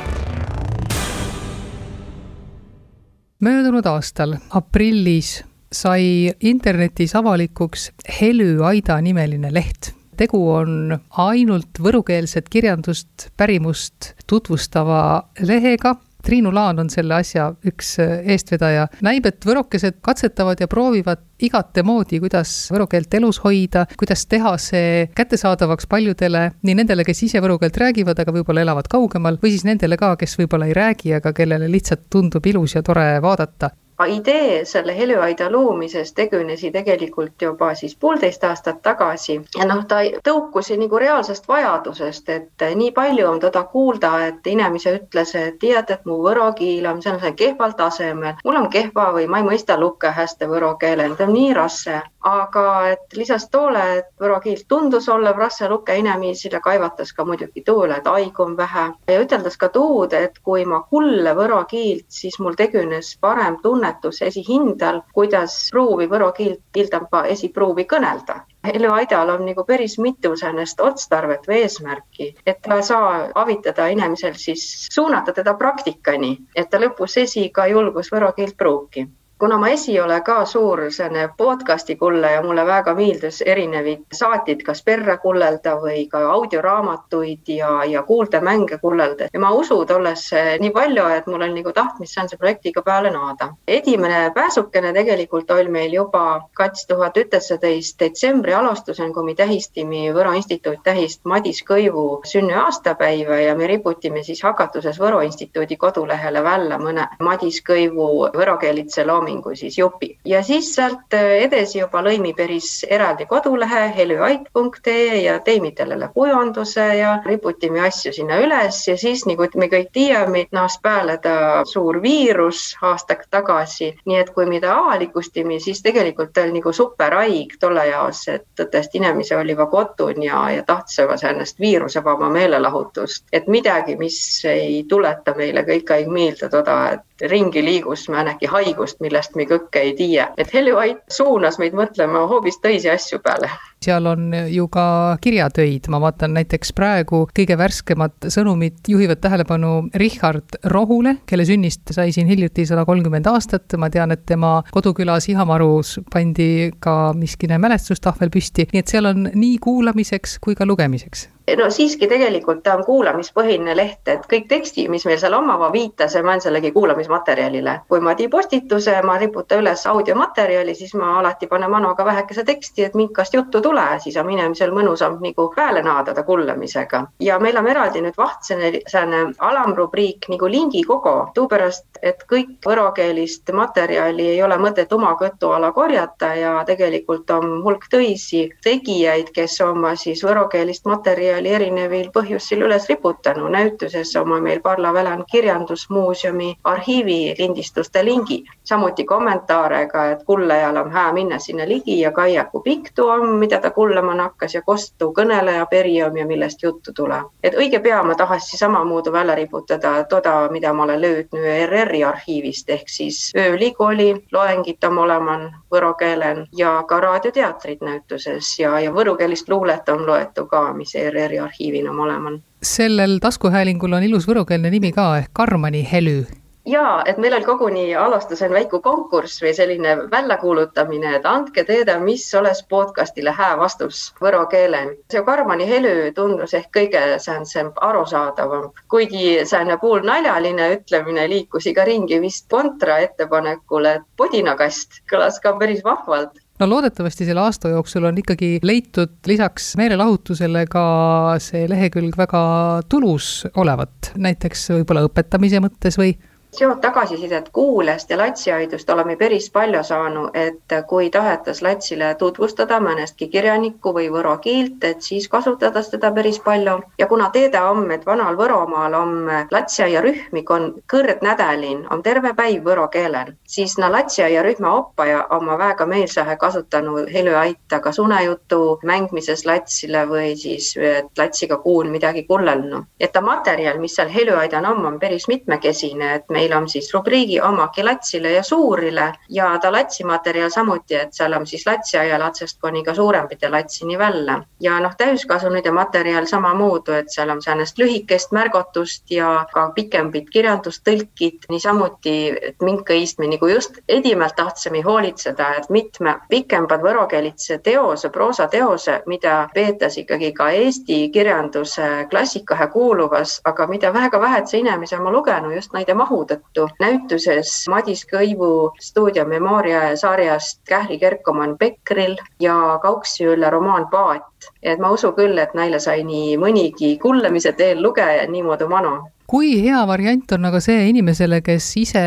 möödunud 3.41 3.87
aastal 3.87 4.37
aprillis 4.51 5.43
sai 5.73 6.33
internetis 6.41 7.15
avalikuks 7.15 7.91
Helü 8.21 8.65
Aida 8.65 9.01
nimeline 9.05 9.53
leht 9.55 9.93
tegu 10.19 10.41
on 10.51 10.97
ainult 11.23 11.79
võrukeelset 11.83 12.49
kirjandust, 12.51 13.29
pärimust 13.39 14.13
tutvustava 14.27 15.29
lehega. 15.41 15.95
Triinu 16.29 16.53
Laan 16.53 16.83
on 16.83 16.91
selle 16.93 17.15
asja 17.17 17.47
üks 17.65 17.95
eestvedaja. 18.03 18.87
näib, 19.01 19.25
et 19.27 19.47
võrokesed 19.49 19.97
katsetavad 20.05 20.61
ja 20.61 20.69
proovivad 20.69 21.25
igate 21.41 21.81
moodi, 21.87 22.21
kuidas 22.21 22.53
võro 22.75 22.85
keelt 22.91 23.15
elus 23.17 23.39
hoida, 23.41 23.87
kuidas 23.97 24.27
teha 24.29 24.53
see 24.61 25.09
kättesaadavaks 25.17 25.89
paljudele, 25.89 26.45
nii 26.63 26.77
nendele, 26.83 27.07
kes 27.09 27.23
ise 27.31 27.41
võro 27.41 27.57
keelt 27.63 27.81
räägivad, 27.81 28.21
aga 28.21 28.35
võib-olla 28.35 28.67
elavad 28.67 28.91
kaugemal, 28.93 29.41
või 29.41 29.55
siis 29.55 29.65
nendele 29.65 29.97
ka, 29.97 30.17
kes 30.21 30.37
võib-olla 30.43 30.69
ei 30.69 30.77
räägi, 30.77 31.17
aga 31.17 31.33
kellele 31.33 31.71
lihtsalt 31.73 32.11
tundub 32.13 32.45
ilus 32.47 32.77
ja 32.77 32.85
tore 32.85 33.15
vaadata 33.25 33.73
idee 34.07 34.65
selle 34.65 34.97
Helüaida 34.99 35.53
loomisest 35.53 36.15
tegunesi 36.15 36.71
tegelikult 36.71 37.43
juba 37.43 37.75
siis 37.75 37.97
poolteist 37.97 38.45
aastat 38.45 38.83
tagasi. 38.83 39.41
Ja 39.59 39.67
noh, 39.67 39.85
ta 39.89 40.01
tõukus 40.25 40.71
nagu 40.79 40.99
reaalsest 40.99 41.49
vajadusest, 41.49 42.29
et 42.29 42.67
nii 42.75 42.93
palju 42.93 43.27
on 43.29 43.41
teda 43.41 43.65
kuulda, 43.73 44.13
et 44.27 44.47
inimese 44.47 44.95
ütles, 45.01 45.35
et 45.35 45.59
tead, 45.59 45.91
et 45.91 46.07
mu 46.07 46.21
võro 46.23 46.53
keel 46.59 46.87
on 46.87 47.03
sellisel 47.03 47.35
kehval 47.35 47.75
tasemel, 47.79 48.39
mul 48.45 48.61
on 48.63 48.71
kehva 48.71 49.11
või 49.17 49.27
ma 49.27 49.43
ei 49.43 49.49
mõista 49.51 49.79
lukke 49.81 50.13
hästi 50.15 50.47
võro 50.47 50.75
keelen, 50.81 51.17
ta 51.17 51.27
on 51.27 51.35
nii 51.35 51.53
raske, 51.59 52.03
aga 52.29 52.67
et 52.93 53.19
lisaks 53.19 53.49
toole, 53.51 53.85
et 53.99 54.11
võro 54.21 54.39
keel 54.45 54.63
tundus 54.69 55.09
olev 55.09 55.39
raske 55.39 55.69
lukke 55.69 55.97
inimesele, 55.99 56.61
kaevatas 56.65 57.13
ka 57.17 57.25
muidugi 57.25 57.65
toole, 57.67 57.99
et 57.99 58.07
aigu 58.07 58.45
on 58.45 58.57
vähe 58.57 58.87
ja 59.11 59.21
üteldas 59.25 59.57
ka 59.59 59.69
tuud, 59.75 60.13
et 60.13 60.39
kui 60.45 60.65
ma 60.69 60.83
kulle 60.91 61.35
võro 61.35 61.65
keelt, 61.71 62.07
siis 62.09 62.39
mul 62.39 62.55
tegunes 62.59 63.17
parem 63.21 63.59
tunne 63.63 63.89
tunnetus 63.89 64.23
esihindal, 64.23 65.03
kuidas 65.15 65.69
pruuvi 65.73 66.09
võro 66.11 66.33
keelt 66.37 66.61
pildamba 66.73 67.25
esipruuvi 67.33 67.85
kõnelda. 67.89 68.41
Heljo 68.67 68.93
Aidal 68.93 69.31
on 69.31 69.45
nagu 69.47 69.65
päris 69.65 69.99
mitu 69.99 70.35
säänest 70.37 70.81
otstarvet 70.81 71.47
või 71.49 71.63
eesmärki, 71.63 72.35
et 72.47 72.61
ta 72.63 72.83
saa 72.83 73.29
avitada 73.35 73.87
inimesel 73.89 74.35
siis 74.35 74.65
suunata 74.93 75.33
teda 75.33 75.55
praktikani, 75.55 76.37
et 76.55 76.71
ta 76.71 76.81
lõpus 76.83 77.17
esi 77.23 77.49
ka 77.55 77.67
julgus 77.71 78.13
võro 78.13 78.33
keelt 78.37 78.57
pruuki 78.59 79.07
kuna 79.39 79.59
ma 79.59 79.69
esi 79.71 80.01
ole 80.01 80.21
ka 80.27 80.45
suur 80.45 80.81
selline 80.91 81.29
podcast'i 81.37 81.97
kulle 81.97 82.33
ja 82.33 82.43
mulle 82.43 82.65
väga 82.67 82.95
meeldis 82.95 83.39
erinevaid 83.47 84.07
saateid, 84.13 84.65
kas 84.67 84.83
perre 84.83 85.15
kullelda 85.23 85.77
või 85.83 86.07
ka 86.11 86.25
audioraamatuid 86.33 87.53
ja, 87.55 87.71
ja 87.87 88.03
kuuldemänge 88.03 88.79
kullelda 88.83 89.29
ja 89.33 89.41
ma 89.41 89.53
usun 89.55 89.87
tollesse 89.87 90.43
nii 90.61 90.73
palju, 90.75 91.05
et 91.15 91.27
mul 91.31 91.45
on 91.47 91.55
nagu 91.55 91.73
tahtmist 91.73 92.19
selle 92.19 92.39
projektiga 92.39 92.83
peale 92.83 93.13
naada. 93.15 93.53
esimene 93.67 94.31
pääsukene 94.35 94.93
tegelikult 94.93 95.51
oli 95.51 95.69
meil 95.69 95.95
juba 95.95 96.25
kaks 96.59 96.87
tuhat 96.87 97.17
üheksateist 97.17 97.99
detsembri 98.01 98.55
alustusel, 98.55 99.13
kui 99.15 99.25
me 99.25 99.35
tähistame 99.39 100.03
Võro 100.15 100.35
Instituut 100.35 100.83
tähist 100.83 101.25
Madis 101.25 101.63
Kõivu 101.69 102.21
sünniaastapäeva 102.27 103.39
ja 103.45 103.55
me 103.55 103.67
riputime 103.71 104.23
siis 104.27 104.43
hakatuses 104.43 104.99
Võro 104.99 105.23
Instituudi 105.23 105.77
kodulehele 105.77 106.43
välja 106.45 106.79
mõne 106.83 107.07
Madis 107.23 107.63
Kõivu 107.63 108.11
võrokeelitse 108.35 109.07
loomi 109.07 109.28
loomingu 109.29 109.55
siis 109.55 109.79
jupi 109.79 110.19
ja 110.25 110.43
siis 110.43 110.75
sealt 110.75 111.15
äh, 111.15 111.21
edasi 111.45 111.79
juba 111.79 112.01
lõimi 112.03 112.35
päris 112.37 112.85
eraldi 112.89 113.27
kodulehe 113.27 113.93
helüait.ee 113.97 115.23
ja 115.23 115.39
teimi 115.41 115.73
sellele 115.77 116.09
kujunduse 116.15 116.87
ja 116.99 117.19
riputime 117.25 117.81
asju 117.81 118.13
sinna 118.13 118.39
üles. 118.41 118.81
Ja 118.89 118.97
siis 118.97 119.27
nagu 119.27 119.47
me 119.57 119.69
kõik 119.69 119.91
teame, 119.93 120.47
naas 120.53 120.79
peale 120.83 121.19
ta 121.19 121.65
suur 121.65 122.01
viirus 122.03 122.77
aasta 122.83 123.17
tagasi, 123.31 123.93
nii 124.07 124.19
et 124.19 124.31
kui 124.35 124.47
me 124.47 124.61
ta 124.61 124.77
avalikustame, 124.79 125.61
siis 125.61 125.83
tegelikult 125.83 126.39
oli 126.39 126.59
nagu 126.59 126.73
superhaig 126.73 127.57
tolle 127.61 127.87
jaos, 127.89 128.25
et 128.29 128.47
tõtest 128.57 128.95
inimesi 128.95 129.35
oli 129.35 129.53
juba 129.53 129.67
kodun 129.67 130.23
ja, 130.23 130.45
ja 130.51 130.63
tahtsime 130.63 131.19
sellest 131.19 131.61
viirusevaba 131.61 132.31
meelelahutust, 132.31 133.27
et 133.33 133.49
midagi, 133.49 133.97
mis 133.97 134.19
ei 134.49 134.85
tuleta 134.89 135.35
meile 135.37 135.65
kõik 135.67 135.93
aeg 135.93 136.09
meelde 136.13 136.49
toda, 136.49 136.79
et 136.93 137.29
ringi 137.31 137.63
liigus 137.65 138.07
mõnegi 138.13 138.49
haigust, 138.51 139.01
millest 139.19 139.35
me 139.37 139.47
kõike 139.51 139.81
ei 139.83 139.95
tea. 139.99 140.29
et 140.39 140.53
Helju 140.55 140.79
Ait 140.79 141.01
suunas 141.11 141.59
meid 141.59 141.75
mõtlema 141.75 142.27
hoopis 142.31 142.61
teisi 142.63 142.91
asju 142.91 143.19
peale 143.19 143.51
seal 143.85 144.07
on 144.11 144.33
ju 144.51 144.67
ka 144.73 145.17
kirjatöid, 145.23 145.89
ma 145.93 146.01
vaatan 146.03 146.35
näiteks 146.37 146.73
praegu 146.77 147.25
kõige 147.35 147.59
värskemad 147.59 148.29
sõnumid 148.33 148.91
juhivad 148.91 149.23
tähelepanu 149.23 149.89
Richard 150.03 150.59
Rohule, 150.73 151.19
kelle 151.27 151.47
sünnist 151.49 151.95
sai 151.95 152.13
siin 152.15 152.31
hiljuti 152.31 152.67
sada 152.69 152.85
kolmkümmend 152.89 153.27
aastat, 153.31 153.79
ma 153.79 153.91
tean, 153.91 154.13
et 154.15 154.27
tema 154.27 154.59
kodukülas 154.75 155.29
Ihamarus 155.33 155.99
pandi 156.13 156.71
ka 156.83 157.15
miskine 157.17 157.59
mälestustahvel 157.63 158.33
püsti, 158.35 158.69
nii 158.73 158.85
et 158.85 158.95
seal 158.95 159.11
on 159.11 159.29
nii 159.35 159.59
kuulamiseks 159.63 160.39
kui 160.43 160.59
ka 160.59 160.67
lugemiseks. 160.69 161.29
No 161.57 161.71
siiski 161.73 162.05
tegelikult 162.09 162.61
ta 162.63 162.75
on 162.77 162.83
kuulamispõhine 162.85 163.73
leht, 163.77 164.03
et 164.11 164.27
kõik 164.29 164.49
teksti, 164.51 164.85
mis 164.93 165.07
meil 165.09 165.17
seal 165.21 165.33
omava 165.33 165.71
viitas, 165.73 166.17
ma 166.21 166.35
olen 166.35 166.43
sellegi 166.45 166.73
kuulamismaterjalile. 166.75 167.79
kui 167.89 168.01
ma 168.05 168.15
teen 168.15 168.31
postituse, 168.31 168.93
ma 169.03 169.17
riputan 169.19 169.63
üles 169.63 169.87
audiomaterjali, 169.89 170.75
siis 170.75 170.93
ma 170.95 171.15
alati 171.21 171.47
panen 171.47 171.71
manoga 171.71 172.05
vähekese 172.05 172.45
teksti, 172.45 172.85
et 172.85 172.95
minkast 172.95 173.35
juttu 173.35 173.63
tule, 173.69 173.87
siis 174.01 174.17
on 174.17 174.31
inimesel 174.33 174.73
mõnusam 174.73 175.19
nagu 175.21 175.49
peale 175.55 175.83
naadada 175.85 176.23
kullamisega. 176.23 177.05
ja 177.21 177.39
meil 177.39 177.57
on 177.57 177.69
eraldi 177.69 178.01
nüüd 178.01 178.17
vahtsene 178.17 178.73
selline 178.87 179.35
alamrubriik 179.39 180.29
nagu 180.33 180.49
lingikogo, 180.51 181.15
tuupärast, 181.35 181.87
et 182.03 182.25
kõik 182.33 182.65
võrokeelist 182.67 183.53
materjali 183.53 184.29
ei 184.35 184.43
ole 184.43 184.57
mõtet 184.63 184.93
oma 184.93 185.15
kõtu 185.21 185.53
alla 185.55 185.73
korjata 185.73 186.33
ja 186.35 186.53
tegelikult 186.67 187.31
on 187.31 187.63
hulk 187.65 187.89
töisi 187.91 188.49
tegijaid, 188.65 189.33
kes 189.35 189.61
oma 189.67 189.95
siis 189.97 190.23
võrokeelist 190.25 190.87
materjali 190.89 191.53
erinevil 191.59 192.11
põhjusel 192.15 192.65
üles 192.69 192.89
riputanud. 192.89 193.51
näituses 193.51 194.17
oma 194.17 194.41
meil 194.41 194.61
Parla 194.61 194.93
Välan 194.95 195.25
Kirjandusmuuseumi 195.31 196.55
arhiivi 196.65 197.35
lindistuste 197.39 198.05
lingi, 198.05 198.45
samuti 198.65 199.05
kommentaarega, 199.05 200.07
et 200.11 200.25
kullajal 200.25 200.77
on 200.77 200.91
hää 200.93 201.13
minna 201.13 201.39
sinna 201.39 201.69
ligi 201.69 202.01
ja 202.01 202.13
kaia, 202.13 202.45
kui 202.45 202.63
pikk 202.65 202.93
tuu 202.95 203.09
on, 203.09 203.29
mida 203.43 203.58
ta 203.61 203.71
kullama 203.71 204.15
nakkas 204.15 204.55
ja 204.55 204.63
kostu 204.63 205.13
kõneleja 205.17 205.67
perioom 205.71 206.17
ja 206.17 206.27
millest 206.27 206.63
juttu 206.63 206.93
tuleb. 206.93 207.27
et 207.43 207.55
õige 207.55 207.81
pea 207.83 208.03
ma 208.03 208.15
tahaksin 208.15 208.59
samamoodi 208.59 209.13
välja 209.13 209.35
riputada 209.35 210.05
toda, 210.05 210.49
mida 210.51 210.73
ma 210.73 210.83
olen 210.83 211.01
löödnud 211.01 211.45
ERR-i 211.45 212.05
arhiivist 212.05 212.71
ehk 212.71 212.89
siis 212.89 213.33
ööülikooli 213.37 214.25
loengid 214.33 214.85
on 214.85 214.99
olemas 214.99 215.53
võro 215.73 215.95
keelen 215.95 216.47
ja 216.57 216.83
ka 216.89 217.01
raadioteatrid 217.01 217.85
näituses 217.85 218.59
ja, 218.59 218.79
ja 218.81 218.93
võrukeelist 218.93 219.49
luulet 219.49 219.89
on 219.89 220.07
loetud 220.07 220.49
ka, 220.49 220.73
mis 220.73 220.95
ERR-i 220.95 221.39
arhiivil 221.39 221.89
on 221.89 222.01
olemas. 222.01 222.41
sellel 222.63 223.19
taskuhäälingul 223.23 223.93
on 223.93 224.03
ilus 224.03 224.29
võrukeelne 224.29 224.71
nimi 224.71 224.93
ka 224.93 225.17
ehk 225.19 225.31
Karmani 225.33 225.87
helü 225.93 226.27
ja 226.69 227.03
et 227.07 227.19
meil 227.19 227.35
oli 227.37 227.47
koguni 227.47 227.85
alustusel 227.97 228.53
väike 228.53 228.81
konkurss 228.85 229.43
või 229.43 229.55
selline 229.57 229.95
väljakuulutamine, 230.13 231.15
et 231.17 231.27
andke 231.27 231.65
teada, 231.69 231.99
mis 232.03 232.27
oleks 232.37 232.63
podcastile 232.69 233.33
hää 233.35 233.57
vastus 233.59 234.09
võro 234.21 234.45
keelen. 234.51 234.95
see 235.11 235.23
Karmani 235.25 235.69
helü 235.69 236.13
tundus 236.15 236.55
ehk 236.55 236.71
kõige 236.77 237.03
sääntsem 237.19 237.73
arusaadavam, 237.81 238.71
kuigi 238.89 239.45
säärane 239.45 239.79
poolnaljaline 239.81 240.73
ütlemine 240.77 241.29
liikus 241.29 241.67
iga 241.67 241.85
ringi 241.85 242.21
vist 242.21 242.49
kontra 242.51 242.99
ettepanekule, 242.99 243.95
et 243.95 244.07
podinakast 244.17 245.03
kõlas 245.11 245.41
ka 245.41 245.57
päris 245.59 245.85
vahvalt. 245.85 246.37
No 246.59 246.67
loodetavasti 246.67 247.25
selle 247.25 247.41
aasta 247.41 247.71
jooksul 247.71 248.09
on 248.09 248.17
ikkagi 248.19 248.59
leitud 248.67 249.13
lisaks 249.31 249.77
meelelahutusele 249.79 250.65
ka 250.71 250.87
see 251.39 251.69
lehekülg 251.71 252.17
väga 252.19 252.41
tulus 252.91 253.47
olevat, 253.57 254.11
näiteks 254.19 254.73
võib-olla 254.75 255.05
õpetamise 255.07 255.63
mõttes 255.63 255.99
või 256.01 256.17
sealt 256.53 256.81
tagasisidet 256.81 257.49
kuulajast 257.53 258.11
ja 258.11 258.19
latsiaidust 258.19 258.91
oleme 258.91 259.17
päris 259.17 259.51
palju 259.51 259.83
saanud, 259.85 260.31
et 260.35 260.75
kui 260.89 261.11
tahetas 261.11 261.63
latsile 261.63 262.15
tutvustada 262.15 262.81
mõnestki 262.81 263.29
kirjanikku 263.29 263.93
või 263.95 264.09
võro 264.13 264.37
keelt, 264.43 264.85
et 264.85 265.03
siis 265.05 265.29
kasutada 265.29 265.83
seda 265.83 266.11
päris 266.13 266.41
palju 266.41 266.79
ja 266.99 267.07
kuna 267.07 267.29
teada 267.31 267.67
on, 267.71 267.91
et 267.93 268.07
vanal 268.07 268.37
Võromaal 268.39 268.95
on 268.95 269.13
latsiaiarühmik 269.51 270.51
on 270.51 270.69
kõrgnädalin, 270.93 271.85
on 271.91 272.03
terve 272.03 272.33
päiv 272.35 272.65
võro 272.65 272.89
keelel, 272.89 273.35
siis 273.47 273.77
na 273.79 273.93
latsiaiarühma 273.93 274.73
oppaja 274.79 275.27
oma 275.37 275.59
väga 275.59 275.87
meelsahe 275.87 276.37
kasutanud 276.37 277.13
helüaita 277.13 277.81
kas 277.85 277.99
unejutu 277.99 278.79
mängmises 278.89 279.45
latsile 279.47 280.07
või 280.09 280.33
siis 280.37 280.73
latsiga 281.19 281.61
kuul 281.63 281.91
midagi 281.91 282.25
kullelnu. 282.25 282.85
et 283.01 283.13
ta 283.13 283.21
materjal, 283.21 283.79
mis 283.79 283.95
seal 283.95 284.09
helüaidan 284.09 284.67
on, 284.67 284.87
on 284.87 284.99
päris 284.99 285.29
mitmekesine, 285.29 286.15
et 286.15 286.38
meil 286.39 286.55
on 286.57 286.69
siis 286.69 286.93
rubriigi 286.95 287.41
omagi 287.41 287.83
latsile 287.83 288.33
ja 288.33 288.43
suurile 288.43 289.13
ja 289.29 289.51
ta 289.63 289.73
latsimaterjal 289.73 290.51
samuti, 290.55 290.95
et 290.95 291.13
seal 291.13 291.35
on 291.35 291.47
siis 291.47 291.67
latsiaia 291.67 292.19
latsest 292.21 292.61
kuni 292.63 292.85
ka 292.87 292.95
suurempite 292.95 293.51
latsini 293.51 293.99
välja. 293.99 294.39
ja 294.61 294.79
noh, 294.81 294.95
täiskasvanute 294.97 295.71
materjal 295.71 296.27
samamoodi, 296.27 296.95
et 296.99 297.11
seal 297.11 297.31
on 297.31 297.43
säänest 297.43 297.79
lühikest 297.79 298.33
märgatust 298.33 299.11
ja 299.11 299.47
ka 299.53 299.71
pikembit 299.75 300.31
kirjandustõlkid, 300.31 301.49
niisamuti, 301.51 302.15
et 302.51 302.63
minka 302.63 302.95
istme 302.95 303.27
nagu 303.27 303.49
just 303.49 303.81
edimalt 303.89 304.37
tahtsime 304.37 304.83
hoolitseda, 304.85 305.51
et 305.59 305.71
mitme 305.75 306.15
pikembad 306.31 306.83
võrokeelitse 306.85 307.59
teose, 307.65 308.11
proosateose, 308.15 309.01
mida 309.07 309.49
peetas 309.55 309.99
ikkagi 309.99 310.33
ka 310.33 310.51
Eesti 310.51 311.01
kirjanduse 311.15 312.07
klassikahe 312.11 312.69
kuuluvas, 312.73 313.41
aga 313.45 313.67
mida 313.67 313.93
väga 313.95 314.21
vähetse 314.21 314.59
inimese 314.59 314.99
oma 314.99 315.13
lugenud 315.15 315.55
just 315.55 315.73
näide 315.73 315.95
mahu 315.95 316.25
tõttu. 316.31 316.69
näituses 316.81 317.65
Madis 317.71 318.05
Kõivu 318.09 318.71
stuudio 318.81 319.25
Memoria 319.29 319.97
sarjast 319.97 320.61
Kähri 320.69 320.99
Kerkomann 320.99 321.59
Pekril 321.59 322.17
ja 322.41 322.79
Kauksi 322.83 323.27
üle 323.35 323.51
romaan 323.51 323.89
Paat. 323.91 324.25
et 324.63 324.79
ma 324.79 324.91
usun 324.91 325.15
küll, 325.15 325.39
et 325.39 325.55
neile 325.55 325.81
sai 325.81 326.05
nii 326.05 326.37
mõnigi 326.39 326.99
kullamise 327.03 327.53
teel 327.53 327.83
lugeja 327.83 328.27
niimoodi 328.31 328.69
manu 328.69 328.99
kui 329.29 329.59
hea 329.61 329.81
variant 329.87 330.33
on 330.33 330.45
aga 330.49 330.61
see 330.61 330.89
inimesele, 330.89 331.43
kes 331.45 331.67
ise 331.77 332.05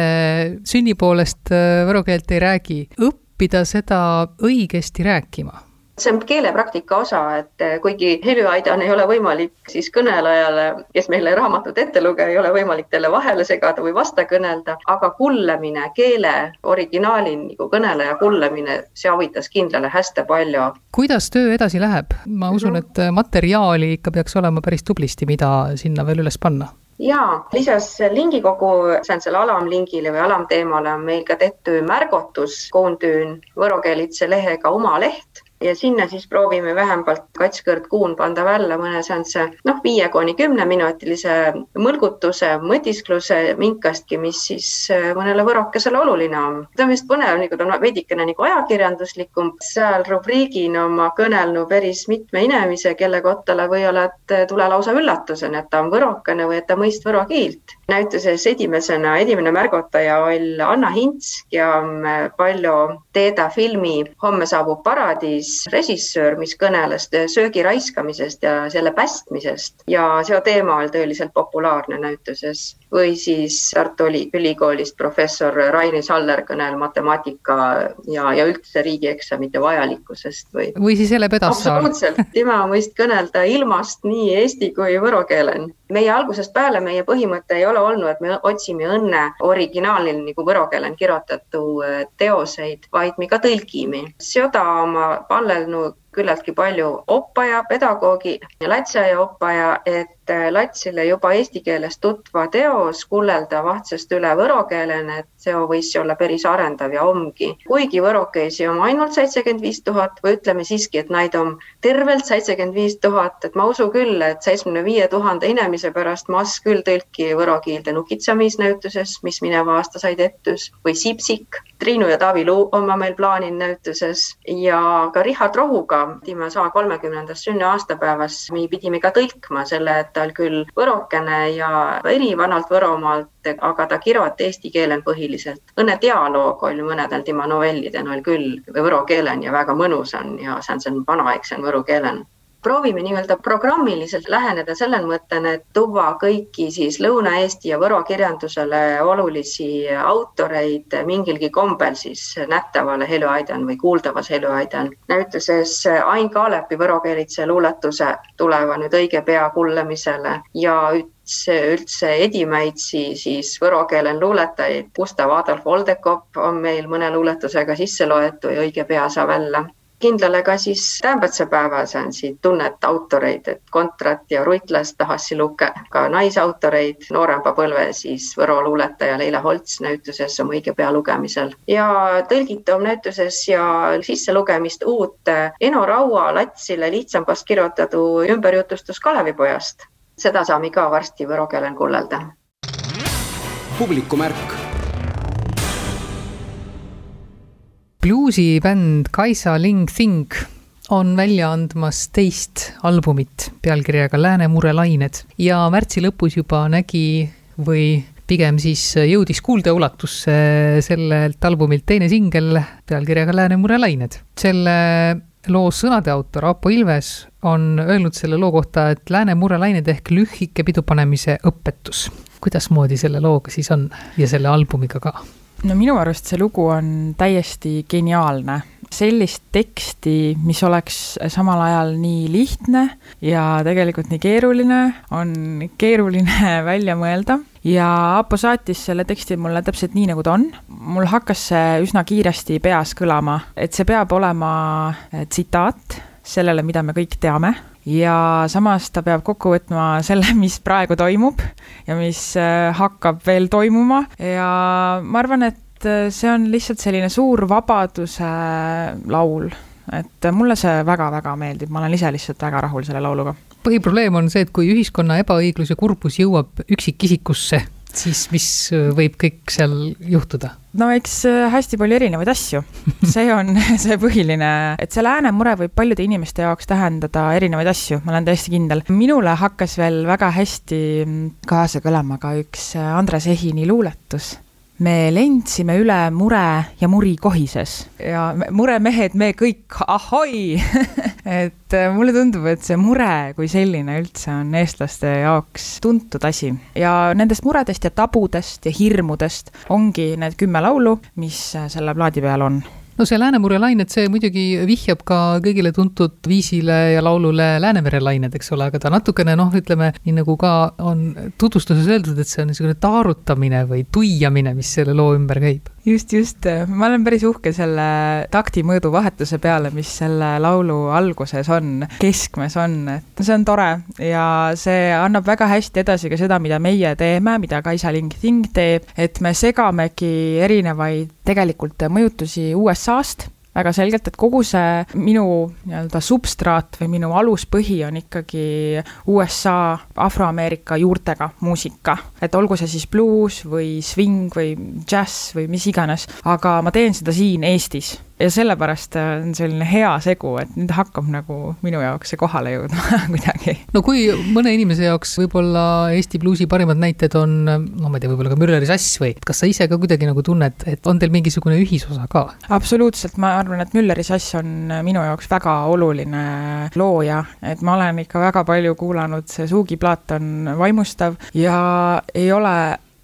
sünni 0.66 0.96
poolest 0.98 1.52
võro 1.86 2.02
keelt 2.04 2.32
ei 2.32 2.40
räägi, 2.42 2.80
õppida 2.98 3.62
seda 3.66 4.00
õigesti 4.42 5.06
rääkima? 5.06 5.71
See 6.04 6.14
on 6.14 6.20
keelepraktika 6.26 6.98
osa, 7.04 7.22
et 7.38 7.66
kuigi 7.82 8.14
helüaidan 8.26 8.82
ei 8.82 8.92
ole 8.92 9.06
võimalik, 9.10 9.54
siis 9.70 9.92
kõnelejale, 9.94 10.66
kes 10.94 11.10
meile 11.14 11.36
raamatut 11.38 11.78
ette 11.78 12.04
lugeja, 12.04 12.30
ei 12.32 12.40
ole 12.42 12.52
võimalik 12.56 12.90
talle 12.92 13.12
vahele 13.12 13.46
segada 13.48 13.84
või 13.84 13.94
vasta 13.96 14.26
kõnelda, 14.30 14.78
aga 14.92 15.12
kullemine, 15.18 15.88
keele 15.96 16.36
originaali 16.64 17.36
nagu 17.44 17.70
kõneleja 17.72 18.18
kullemine, 18.20 18.82
see 18.94 19.12
avitas 19.12 19.50
kindlale 19.50 19.92
hästi 19.94 20.26
palju. 20.28 20.72
kuidas 20.92 21.30
töö 21.34 21.54
edasi 21.56 21.82
läheb? 21.82 22.14
ma 22.28 22.52
usun, 22.52 22.76
et 22.82 23.02
materjali 23.12 23.94
ikka 23.98 24.12
peaks 24.12 24.36
olema 24.36 24.62
päris 24.62 24.84
tublisti, 24.84 25.26
mida 25.26 25.52
sinna 25.76 26.06
veel 26.06 26.26
üles 26.26 26.40
panna 26.42 26.72
ja 27.02 27.44
lisas 27.54 28.00
lingikogu, 28.12 28.72
see 29.02 29.16
on 29.16 29.24
selle 29.24 29.40
alamlingile 29.42 30.14
või 30.14 30.22
alamteemale 30.26 30.94
on 30.94 31.06
meil 31.06 31.24
ka 31.26 31.38
tehtud 31.40 31.82
märgutus 31.88 32.68
koondüün 32.74 33.40
võrokeelitse 33.58 34.30
lehega 34.30 34.70
oma 34.70 34.98
leht 35.02 35.41
ja 35.62 35.76
sinna 35.76 36.08
siis 36.08 36.28
proovime 36.28 36.76
vähemalt 36.76 37.24
katskõrd 37.38 37.88
kuun 37.92 38.16
panda 38.20 38.44
välja 38.46 38.78
mõne 38.82 39.02
seansse 39.06 39.48
noh, 39.68 39.80
viie 39.84 40.08
kuni 40.14 40.34
kümneminutilise 40.38 41.36
mõlgutuse, 41.78 42.54
mõtiskluse 42.64 43.40
minkastki, 43.60 44.18
mis 44.22 44.42
siis 44.50 44.70
äh, 44.94 45.12
mõnele 45.18 45.46
võrokesele 45.48 46.00
oluline 46.02 46.40
on. 46.40 46.60
ta 46.76 46.86
on 46.86 46.94
vist 46.94 47.08
põnev, 47.10 47.38
nagu 47.42 47.58
ta 47.58 47.68
on 47.68 47.76
veidikene 47.82 48.26
nagu 48.32 48.48
ajakirjanduslikum, 48.48 49.54
seal 49.64 50.06
rubriigina 50.10 50.88
ma 50.92 51.12
kõnelnud 51.18 51.70
päris 51.70 52.08
mitme 52.12 52.46
inimese, 52.48 52.96
kelle 53.00 53.22
kottale 53.22 53.68
või-olla, 53.72 54.08
et 54.10 54.48
tule 54.50 54.68
lausa 54.70 54.96
üllatusena, 54.98 55.62
et 55.62 55.70
ta 55.72 55.84
on 55.84 55.92
võrokene 55.94 56.48
või 56.50 56.60
et 56.62 56.68
ta 56.68 56.78
mõist 56.80 57.06
võro 57.06 57.24
keelt. 57.30 57.78
näituses 57.92 58.46
esimesena, 58.48 59.18
esimene 59.20 59.52
märgataja 59.52 60.22
oli 60.24 60.56
Anna 60.64 60.90
Hints 60.96 61.44
ja 61.52 61.68
palju 62.38 62.76
Teeda 63.14 63.50
filmi 63.52 64.04
Homme 64.24 64.46
saabub 64.48 64.84
paradiis 64.84 65.51
režissöör, 65.72 66.38
mis 66.40 66.56
kõneles 66.60 67.10
söögi 67.34 67.64
raiskamisest 67.66 68.44
ja 68.44 68.56
selle 68.74 68.94
päästmisest. 68.98 69.84
Ja 69.88 70.08
see 70.28 70.40
teema 70.46 70.80
oli 70.82 70.94
tõeliselt 70.94 71.34
populaarne 71.34 72.00
näituses 72.02 72.72
või 72.92 73.16
siis 73.18 73.58
Tartu 73.74 74.10
Ülikoolist 74.34 74.98
professor 74.98 75.56
Raini 75.74 76.02
Saller 76.04 76.44
kõnel 76.48 76.76
matemaatika 76.80 77.58
ja, 78.12 78.32
ja 78.36 78.46
üldse 78.50 78.84
riigieksamite 78.84 79.62
vajalikkusest 79.62 80.50
või. 80.54 80.72
või 80.80 80.98
siis 81.00 81.12
Hele 81.12 81.30
Pedassaar. 81.30 81.78
absoluutselt, 81.80 82.20
tema 82.34 82.60
võis 82.72 82.92
kõnelda 82.98 83.46
ilmast 83.48 84.04
nii 84.08 84.36
eesti 84.42 84.74
kui 84.76 84.98
võro 85.04 85.24
keelen. 85.30 85.72
meie 85.92 86.12
algusest 86.12 86.54
peale 86.54 86.80
meie 86.80 87.04
põhimõte 87.04 87.56
ei 87.56 87.66
ole 87.66 87.80
olnud, 87.80 88.10
et 88.10 88.22
me 88.22 88.38
otsime 88.44 88.88
õnne 88.88 89.24
originaalil 89.40 90.22
nagu 90.26 90.46
võro 90.46 90.68
keelen 90.72 90.96
kirjutatud 90.96 92.08
teoseid, 92.18 92.88
vaid 92.92 93.18
me 93.18 93.28
ka 93.28 93.40
tõlgime. 93.40 94.06
seda 94.20 94.64
oma 94.84 95.26
pallelnud 95.30 95.96
küllaltki 96.12 96.52
palju 96.52 96.90
oppaja, 97.08 97.64
pedagoogi 97.70 98.40
ja 98.62 98.70
lasteaia 98.70 99.20
oppaja, 99.22 99.80
et 99.86 100.21
latsile 100.52 101.06
juba 101.06 101.34
eesti 101.34 101.62
keeles 101.66 101.98
tutva 102.00 102.48
teos 102.52 103.06
kullelda 103.06 103.64
vahtsest 103.64 104.12
üle 104.16 104.32
võro 104.38 104.64
keelena, 104.70 105.18
et 105.20 105.28
see 105.38 105.54
võis 105.72 105.90
olla 106.00 106.16
päris 106.16 106.46
arendav 106.46 106.94
ja 106.94 107.04
ongi. 107.04 107.58
kuigi 107.68 108.02
võrokeisi 108.02 108.68
on 108.70 108.82
ainult 108.82 109.14
seitsekümmend 109.14 109.62
viis 109.62 109.82
tuhat 109.82 110.20
või 110.24 110.38
ütleme 110.38 110.64
siiski, 110.64 111.00
et 111.00 111.10
neid 111.10 111.36
on 111.36 111.58
tervelt 111.82 112.26
seitsekümmend 112.26 112.76
viis 112.76 112.98
tuhat, 113.02 113.44
et 113.46 113.56
ma 113.56 113.66
usun 113.66 113.92
küll, 113.92 114.22
et 114.22 114.42
seitsmekümne 114.42 114.84
viie 114.86 115.08
tuhande 115.08 115.48
inimese 115.48 115.92
pärast 115.92 116.30
mas 116.30 116.60
küll 116.64 116.84
tõlki 116.86 117.34
võro 117.36 117.60
keelde 117.66 117.94
nukitsamisnäituses, 117.98 119.20
mis 119.24 119.42
mineva 119.42 119.80
aasta 119.80 120.00
sai 120.00 120.16
tehtud 120.16 120.70
või 120.86 120.96
Sipsik 120.96 121.64
Triinu 121.82 122.08
ja 122.08 122.18
Taavi 122.22 122.46
Luu 122.46 122.70
on 122.78 122.86
meil 123.00 123.16
plaanil 123.18 123.56
näituses 123.58 124.36
ja 124.48 125.10
ka 125.14 125.24
Richard 125.26 125.56
Rohuga 125.58 126.02
pidime 126.20 126.50
sama 126.54 126.70
kolmekümnendast 126.70 127.48
sünniaastapäevas, 127.48 128.36
me 128.54 128.68
pidime 128.70 129.00
ka 129.02 129.10
tõlkma 129.16 129.64
selle, 129.66 129.96
et 130.04 130.21
ta 130.22 130.26
oli 130.28 130.34
küll 130.38 130.66
võrokene 130.78 131.38
ja 131.56 131.70
eri 132.06 132.34
vanalt 132.38 132.70
Võromaalt, 132.70 133.50
aga 133.70 133.88
ta 133.88 133.98
kirjutab 134.00 134.42
eesti 134.46 134.72
keelen 134.72 135.02
põhiliselt. 135.04 135.74
õnne 135.82 135.98
dialoog 136.02 136.64
oli 136.64 136.86
mõnedel 136.86 137.24
tema 137.26 137.48
novellidel 137.48 138.22
küll 138.24 138.62
võro 138.76 139.04
keelen 139.06 139.44
ja 139.44 139.52
väga 139.52 139.74
mõnus 139.74 140.14
on 140.20 140.38
ja 140.40 140.60
see 140.62 140.74
on 140.76 140.82
see 140.86 141.04
vanaaegsem 141.08 141.66
võro 141.66 141.84
keelen 141.84 142.26
proovime 142.62 143.02
nii-öelda 143.02 143.38
programmiliselt 143.44 144.28
läheneda 144.30 144.76
sellel 144.76 145.06
mõttel, 145.10 145.46
et 145.50 145.64
tuua 145.74 146.12
kõiki 146.22 146.70
siis 146.72 147.00
Lõuna-Eesti 147.02 147.72
ja 147.72 147.80
Võro 147.82 148.02
kirjandusele 148.08 149.02
olulisi 149.02 149.90
autoreid 149.96 150.96
mingilgi 151.06 151.50
kombel 151.50 151.96
siis 151.96 152.24
nähtavale 152.48 153.10
heluaidan 153.10 153.66
või 153.68 153.78
kuuldavas 153.78 154.30
heluaidan. 154.30 154.92
näituses 155.08 155.74
Ain 156.06 156.30
Kaalepi 156.30 156.78
võrokeelitse 156.78 157.48
luuletuse 157.48 158.14
tuleva 158.38 158.78
nüüd 158.78 158.94
õige 158.94 159.22
pea 159.26 159.50
kuulamisele 159.50 160.38
ja 160.54 160.78
üldse, 160.94 161.58
üldse 161.74 162.14
Edimäitsi 162.28 163.04
siis 163.16 163.58
võro 163.62 163.86
keele 163.86 164.14
luuletajaid. 164.20 164.92
Gustav 164.96 165.32
Adolf 165.32 165.68
Oldekop 165.68 166.38
on 166.38 166.62
meil 166.62 166.88
mõne 166.88 167.12
luuletusega 167.14 167.76
sisse 167.76 168.06
loetud 168.06 168.54
ja 168.54 168.66
õige 168.66 168.86
pea 168.86 169.10
saab 169.10 169.32
välja 169.32 169.66
kindlale 170.02 170.42
ka 170.44 170.58
siis 170.58 171.00
on 172.00 172.14
siit 172.14 172.38
tunnet 172.42 172.84
autoreid, 172.84 173.48
et 173.48 173.62
Kontrat 173.72 174.24
ja 174.30 174.44
Ruitlast 174.44 174.98
tahasi 174.98 175.38
luke, 175.38 175.72
ka 175.90 176.08
naisautoreid, 176.10 177.08
noorema 177.12 177.54
põlve 177.58 177.88
siis 177.94 178.32
Võro 178.38 178.62
luuletaja 178.66 179.18
Leila 179.18 179.42
Holts 179.42 179.82
näituses 179.82 180.40
oma 180.40 180.58
õige 180.58 180.74
pea 180.76 180.92
lugemisel 180.92 181.54
ja 181.68 181.88
tõlgitav 182.30 182.82
näituses 182.84 183.44
ja 183.48 183.64
sisselugemist 184.02 184.84
uut 184.88 185.32
Eno 185.62 185.86
Raua 185.86 186.32
Latsile 186.36 186.92
lihtsambast 186.92 187.48
kirjutatud 187.48 188.30
ümberjutustus 188.30 189.00
Kalevipojast. 189.00 189.88
seda 190.22 190.44
saame 190.46 190.70
ka 190.70 190.90
varsti 190.92 191.26
võro 191.26 191.48
keelen 191.48 191.76
kullelda. 191.76 192.22
publikumärk 193.78 194.61
bluusibänd 198.02 199.06
Kaisa 199.12 199.62
Ling 199.62 199.86
Thing 199.96 200.26
on 200.90 201.14
välja 201.18 201.52
andmas 201.54 202.08
teist 202.10 202.72
albumit 202.84 203.52
pealkirjaga 203.62 204.18
Läänemure 204.18 204.72
lained 204.74 205.20
ja 205.38 205.60
märtsi 205.70 206.02
lõpus 206.02 206.34
juba 206.40 206.64
nägi 206.74 207.30
või 207.62 208.02
pigem 208.26 208.58
siis 208.64 208.82
jõudis 209.06 209.44
kuuldeulatusse 209.46 210.34
sellelt 210.82 211.46
albumilt 211.46 211.86
teine 211.86 212.08
singel 212.10 212.58
pealkirjaga 212.90 213.36
Läänemure 213.38 213.78
lained. 213.78 214.18
selle 214.40 214.74
loo 215.54 215.70
sõnade 215.70 216.10
autor 216.10 216.48
Aapo 216.50 216.72
Ilves 216.74 217.12
on 217.46 217.78
öelnud 217.86 218.18
selle 218.18 218.40
loo 218.42 218.50
kohta, 218.56 218.90
et 218.96 219.14
Läänemure 219.14 219.62
lained 219.62 219.88
ehk 219.94 220.10
lühike 220.10 220.66
pidupanemise 220.66 221.38
õpetus. 221.46 222.10
kuidasmoodi 222.42 222.98
selle 222.98 223.22
looga 223.22 223.54
siis 223.54 223.70
on 223.72 223.92
ja 224.18 224.28
selle 224.28 224.50
albumiga 224.50 225.00
ka? 225.00 225.14
No 225.68 225.78
minu 225.78 225.98
arust 226.02 226.32
see 226.32 226.40
lugu 226.42 226.66
on 226.72 227.16
täiesti 227.18 227.82
geniaalne. 227.90 228.62
sellist 228.92 229.46
teksti, 229.56 230.36
mis 230.44 230.60
oleks 230.68 230.96
samal 231.32 231.62
ajal 231.64 231.94
nii 231.96 232.26
lihtne 232.28 232.82
ja 233.24 233.62
tegelikult 233.64 234.10
nii 234.12 234.20
keeruline, 234.20 234.80
on 235.16 235.32
keeruline 235.80 236.50
välja 236.70 236.98
mõelda 237.00 237.38
ja 237.64 237.88
Aapo 238.18 238.36
saatis 238.42 238.84
selle 238.90 239.06
teksti 239.08 239.38
mulle 239.40 239.64
täpselt 239.64 239.96
nii, 239.96 240.10
nagu 240.12 240.26
ta 240.28 240.36
on. 240.36 240.50
mul 240.68 241.08
hakkas 241.08 241.48
see 241.54 241.82
üsna 241.86 242.04
kiiresti 242.04 242.60
peas 242.60 242.92
kõlama, 242.98 243.40
et 243.56 243.72
see 243.72 243.88
peab 243.88 244.12
olema 244.18 244.54
tsitaat 245.24 246.02
sellele, 246.22 246.64
mida 246.66 246.84
me 246.84 246.98
kõik 246.98 247.16
teame 247.22 247.56
ja 247.86 248.46
samas 248.52 248.90
ta 248.94 249.04
peab 249.06 249.24
kokku 249.26 249.56
võtma 249.56 249.86
selle, 250.06 250.34
mis 250.44 250.60
praegu 250.64 250.98
toimub 251.00 251.42
ja 251.88 251.98
mis 252.00 252.22
äh, 252.40 252.70
hakkab 252.78 253.24
veel 253.26 253.50
toimuma. 253.52 254.04
Ja 254.20 255.02
ma 255.04 255.22
arvan, 255.24 255.48
et 255.50 255.88
äh, 255.88 256.08
see 256.14 256.32
on 256.32 256.50
lihtsalt 256.54 256.84
selline 256.84 257.10
suur 257.14 257.48
vabaduse 257.50 258.32
laul, 259.12 259.50
et 259.98 260.32
mulle 260.36 260.58
see 260.60 260.82
väga-väga 260.88 261.36
meeldib, 261.40 261.74
ma 261.74 261.82
olen 261.82 261.98
ise 261.98 262.12
lihtsalt 262.14 262.50
väga 262.50 262.68
rahul 262.68 262.86
selle 262.88 263.04
lauluga. 263.04 263.36
põhiprobleem 263.66 264.16
on 264.18 264.30
see, 264.34 264.46
et 264.46 264.54
kui 264.54 264.72
ühiskonna 264.74 265.20
ebaõiglus 265.22 265.74
ja 265.74 265.78
kurbus 265.78 266.18
jõuab 266.22 266.64
üksikisikusse, 266.70 267.62
siis 268.00 268.26
mis 268.32 268.48
võib 268.96 269.18
kõik 269.20 269.52
seal 269.52 269.74
juhtuda? 270.00 270.56
no 270.80 270.88
eks 270.96 271.16
äh, 271.30 271.46
hästi 271.52 271.80
palju 271.82 271.98
erinevaid 271.98 272.32
asju, 272.32 272.62
see 273.04 273.28
on 273.34 273.56
see 273.84 273.98
põhiline, 274.02 274.52
et 274.82 274.94
see 274.94 275.04
lääne 275.04 275.34
mure 275.36 275.56
võib 275.60 275.74
paljude 275.76 276.06
inimeste 276.06 276.46
jaoks 276.46 276.70
tähendada 276.70 277.28
erinevaid 277.38 277.72
asju, 277.72 278.02
ma 278.06 278.16
olen 278.16 278.30
täiesti 278.30 278.56
kindel. 278.56 278.86
minule 278.92 279.36
hakkas 279.42 279.78
veel 279.82 280.04
väga 280.10 280.32
hästi 280.38 280.82
kaasa 281.48 281.84
kõlama 281.84 282.20
ka 282.22 282.36
üks 282.40 282.72
äh, 282.80 282.94
Andres 282.96 283.28
Ehini 283.32 283.68
luuletus 283.70 284.36
me 284.82 285.12
lendsime 285.14 285.76
üle 285.82 285.98
mure 286.16 286.46
ja 286.80 286.90
muri 286.90 287.14
kohises. 287.22 287.86
Ja 288.02 288.32
muremehed, 288.54 289.16
me 289.18 289.32
kõik 289.38 289.82
ahoi! 289.88 290.58
Et 291.42 291.76
äh, 291.78 291.92
mulle 291.94 292.14
tundub, 292.16 292.48
et 292.50 292.64
see 292.66 292.78
mure 292.82 293.32
kui 293.38 293.46
selline 293.52 294.00
üldse 294.02 294.32
on 294.34 294.56
eestlaste 294.58 295.12
jaoks 295.22 295.68
tuntud 295.84 296.26
asi. 296.26 296.50
Ja 296.74 297.14
nendest 297.18 297.46
muredest 297.46 297.86
ja 297.86 297.94
tabudest 297.94 298.66
ja 298.66 298.74
hirmudest 298.74 299.54
ongi 299.70 300.16
need 300.20 300.36
kümme 300.40 300.64
laulu, 300.66 300.98
mis 301.22 301.44
äh, 301.60 301.70
selle 301.70 301.94
plaadi 301.96 302.26
peal 302.26 302.50
on 302.50 302.64
no 302.98 303.08
see 303.08 303.20
Läänemere 303.20 303.60
lained, 303.62 303.90
see 303.94 304.10
muidugi 304.12 304.46
vihjab 304.68 305.04
ka 305.08 305.20
kõigile 305.44 305.72
tuntud 305.76 306.18
viisile 306.28 306.80
ja 306.96 307.04
laulule 307.04 307.54
Läänemere 307.64 308.02
lained, 308.04 308.36
eks 308.38 308.52
ole, 308.56 308.68
aga 308.72 308.82
ta 308.82 308.92
natukene 308.94 309.36
noh, 309.40 309.52
ütleme 309.58 309.92
nii 310.04 310.18
nagu 310.22 310.38
ka 310.42 310.54
on 310.84 311.06
tutvustuses 311.42 311.88
öeldud, 311.90 312.20
et 312.20 312.30
see 312.30 312.44
on 312.44 312.52
niisugune 312.52 312.78
taarutamine 312.82 313.64
või 313.70 313.86
tuiamine, 313.92 314.56
mis 314.58 314.72
selle 314.78 314.96
loo 314.98 315.16
ümber 315.18 315.42
käib 315.44 315.72
just, 315.86 316.14
just, 316.14 316.48
ma 316.68 316.88
olen 316.88 317.04
päris 317.06 317.24
uhke 317.28 317.54
selle 317.56 317.88
taktimõõdu 318.32 318.92
vahetuse 318.94 319.40
peale, 319.42 319.72
mis 319.76 319.90
selle 320.02 320.34
laulu 320.42 320.92
alguses 320.94 321.50
on, 321.54 321.86
keskmes 322.02 322.58
on, 322.62 322.78
et 322.98 323.24
see 323.24 323.36
on 323.36 323.46
tore 323.48 323.70
ja 324.06 324.26
see 324.60 324.92
annab 324.96 325.28
väga 325.28 325.50
hästi 325.52 325.84
edasi 325.84 326.12
ka 326.12 326.20
seda, 326.22 326.40
mida 326.44 326.60
meie 326.62 326.94
teeme, 327.00 327.38
mida 327.42 327.62
Kaisa 327.66 327.94
Ling 327.94 328.14
Thing 328.14 328.50
teeb, 328.54 328.88
et 328.98 329.22
me 329.22 329.34
segamegi 329.38 330.42
erinevaid 330.44 331.12
tegelikult 331.28 331.90
mõjutusi 331.90 332.52
USA-st 332.58 333.30
väga 333.56 333.74
selgelt, 333.76 334.08
et 334.08 334.18
kogu 334.20 334.44
see 334.48 334.84
minu 334.96 335.26
nii-öelda 335.66 336.02
substraat 336.04 336.80
või 336.82 336.92
minu 336.98 337.12
aluspõhi 337.20 337.82
on 337.88 338.00
ikkagi 338.00 338.46
USA 339.12 339.78
afroameerika 339.96 340.78
juurtega 340.80 341.32
muusika. 341.42 341.98
et 342.22 342.36
olgu 342.36 342.56
see 342.58 342.68
siis 342.68 342.88
bluus 342.88 343.42
või 343.46 343.82
swing 343.84 344.32
või 344.36 344.56
džäss 344.86 345.36
või 345.36 345.48
mis 345.52 345.68
iganes, 345.68 346.08
aga 346.24 346.62
ma 346.62 346.72
teen 346.72 346.94
seda 346.94 347.12
siin 347.16 347.44
Eestis 347.44 347.98
ja 348.22 348.30
sellepärast 348.32 348.96
äh, 349.00 349.12
on 349.22 349.36
selline 349.38 349.66
hea 349.68 349.92
segu, 350.04 350.36
et 350.42 350.54
nüüd 350.58 350.72
hakkab 350.76 351.08
nagu 351.12 351.38
minu 351.66 351.82
jaoks 351.84 352.14
see 352.14 352.20
kohale 352.22 352.54
jõudma 352.56 353.00
kuidagi. 353.14 353.56
no 353.76 353.84
kui 353.86 354.08
mõne 354.36 354.54
inimese 354.56 354.86
jaoks 354.88 355.16
võib-olla 355.22 355.64
Eesti 355.96 356.22
bluusi 356.22 356.48
parimad 356.52 356.80
näited 356.82 357.16
on, 357.20 357.38
no 357.46 357.90
ma 357.90 357.98
ei 357.98 358.04
tea, 358.04 358.12
võib-olla 358.12 358.34
ka 358.34 358.40
Mülleri 358.40 358.70
sass 358.70 359.00
või, 359.02 359.14
kas 359.26 359.42
sa 359.44 359.50
ise 359.50 359.68
ka 359.72 359.80
kuidagi 359.82 360.10
nagu 360.10 360.24
tunned, 360.26 360.68
et 360.70 360.90
on 360.90 361.02
teil 361.02 361.14
mingisugune 361.14 361.58
ühisosa 361.62 362.08
ka? 362.12 362.28
absoluutselt, 362.54 363.18
ma 363.22 363.36
arvan, 363.40 363.64
et 363.66 363.76
Mülleri 363.78 364.06
sass 364.08 364.38
on 364.40 364.72
minu 364.86 365.04
jaoks 365.06 365.30
väga 365.32 365.58
oluline 365.72 366.26
looja, 366.80 367.24
et 367.46 367.66
ma 367.66 367.78
olen 367.78 368.04
ikka 368.06 368.22
väga 368.22 368.46
palju 368.48 368.78
kuulanud, 368.80 369.28
see 369.32 369.50
Suugi 369.52 369.78
plaat 369.82 370.16
on 370.18 370.54
vaimustav 370.60 371.18
ja 371.38 371.58
ei 372.16 372.32
ole 372.32 372.56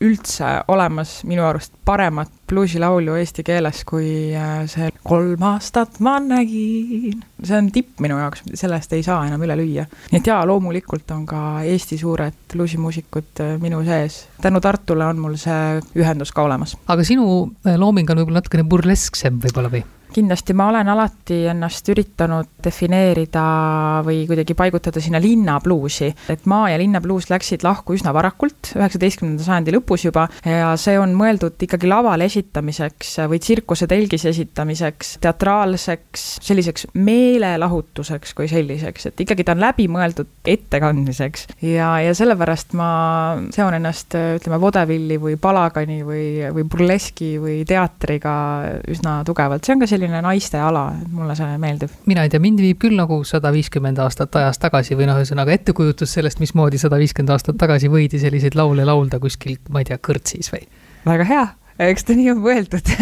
üldse 0.03 0.45
olemas 0.69 1.21
minu 1.25 1.45
arust 1.47 1.73
paremat 1.85 2.29
bluusilaulu 2.47 3.15
eesti 3.17 3.43
keeles 3.43 3.81
kui 3.87 4.33
äh, 4.37 4.61
see 4.69 4.91
Kolm 5.07 5.43
aastat 5.49 5.99
ma 6.05 6.17
nägin. 6.23 7.23
see 7.43 7.57
on 7.57 7.71
tipp 7.73 7.99
minu 8.03 8.19
jaoks, 8.21 8.45
sellest 8.53 8.93
ei 8.93 9.03
saa 9.03 9.23
enam 9.27 9.43
üle 9.47 9.57
lüüa. 9.57 9.87
nii 10.11 10.21
et 10.21 10.29
jaa, 10.29 10.43
loomulikult 10.47 11.11
on 11.15 11.25
ka 11.25 11.41
Eesti 11.67 11.97
suured 11.97 12.37
bluusimuusikud 12.53 13.43
äh, 13.43 13.53
minu 13.61 13.83
sees. 13.87 14.27
tänu 14.41 14.61
Tartule 14.61 15.05
on 15.05 15.21
mul 15.23 15.37
see 15.41 15.81
ühendus 15.97 16.31
ka 16.31 16.45
olemas. 16.45 16.77
aga 16.87 17.03
sinu 17.07 17.27
äh, 17.65 17.75
looming 17.77 18.09
on 18.09 18.21
võib-olla 18.21 18.43
natukene 18.43 18.67
burlesksem 18.69 19.41
võib-olla 19.43 19.73
või? 19.73 19.85
Kindlasti 20.13 20.55
ma 20.57 20.69
olen 20.71 20.87
alati 20.91 21.43
ennast 21.51 21.87
üritanud 21.91 22.49
defineerida 22.63 23.43
või 24.05 24.23
kuidagi 24.29 24.55
paigutada 24.57 25.01
sinna 25.03 25.19
linnabluusi, 25.21 26.09
et 26.31 26.47
maa 26.49 26.71
ja 26.71 26.79
linnabluus 26.79 27.29
läksid 27.31 27.65
lahku 27.65 27.95
üsna 27.97 28.13
varakult, 28.15 28.71
üheksateistkümnenda 28.75 29.45
sajandi 29.45 29.75
lõpus 29.75 30.07
juba, 30.07 30.27
ja 30.45 30.73
see 30.79 30.97
on 30.99 31.15
mõeldud 31.17 31.59
ikkagi 31.67 31.89
laval 31.89 32.23
esitamiseks 32.25 33.13
või 33.29 33.41
tsirkuse 33.43 33.87
telgis 33.89 34.25
esitamiseks, 34.31 35.17
teatraalseks, 35.23 36.27
selliseks 36.45 36.87
meelelahutuseks 36.97 38.35
kui 38.37 38.49
selliseks, 38.51 39.09
et 39.11 39.25
ikkagi 39.25 39.45
ta 39.47 39.55
on 39.55 39.63
läbimõeldud 39.65 40.47
ettekandmiseks. 40.47 41.47
Ja, 41.65 41.93
ja 42.03 42.15
sellepärast 42.17 42.75
ma 42.77 42.89
seon 43.53 43.77
ennast 43.77 44.15
ütleme, 44.17 44.59
vodevilli 44.61 45.19
või 45.21 45.37
palagani 45.41 46.01
või, 46.07 46.27
või 46.53 46.65
burleski 46.67 47.35
või 47.41 47.61
teatriga 47.67 48.33
üsna 48.89 49.19
tugevalt, 49.27 49.65
see 49.65 49.75
on 49.75 49.83
ka 49.83 49.89
selline 49.97 50.21
naiste 50.23 50.61
ala, 50.61 50.87
mulle 51.11 51.35
see 51.37 51.59
meeldib. 51.61 51.93
mina 52.05 52.25
ei 52.25 52.31
tea, 52.33 52.41
mind 52.43 52.61
viib 52.63 52.79
küll 52.81 52.97
nagu 52.97 53.19
sada 53.27 53.51
viiskümmend 53.55 53.99
aastat 54.03 54.35
ajas 54.39 54.61
tagasi 54.61 54.97
või 54.97 55.09
noh, 55.09 55.19
ühesõnaga 55.19 55.55
ettekujutus 55.57 56.13
sellest, 56.19 56.41
mismoodi 56.43 56.79
sada 56.81 56.99
viiskümmend 57.01 57.33
aastat 57.35 57.57
tagasi 57.59 57.89
võidi 57.91 58.21
selliseid 58.21 58.57
laule 58.59 58.85
laulda 58.87 59.19
kuskil, 59.23 59.57
ma 59.73 59.81
ei 59.81 59.89
tea, 59.89 59.99
kõrtsis 60.09 60.53
või? 60.53 60.67
väga 61.07 61.25
hea 61.27 61.45
eks 61.77 62.07
ta 62.07 62.15
nii 62.17 62.31
on 62.33 62.41
mõeldud. 62.43 62.91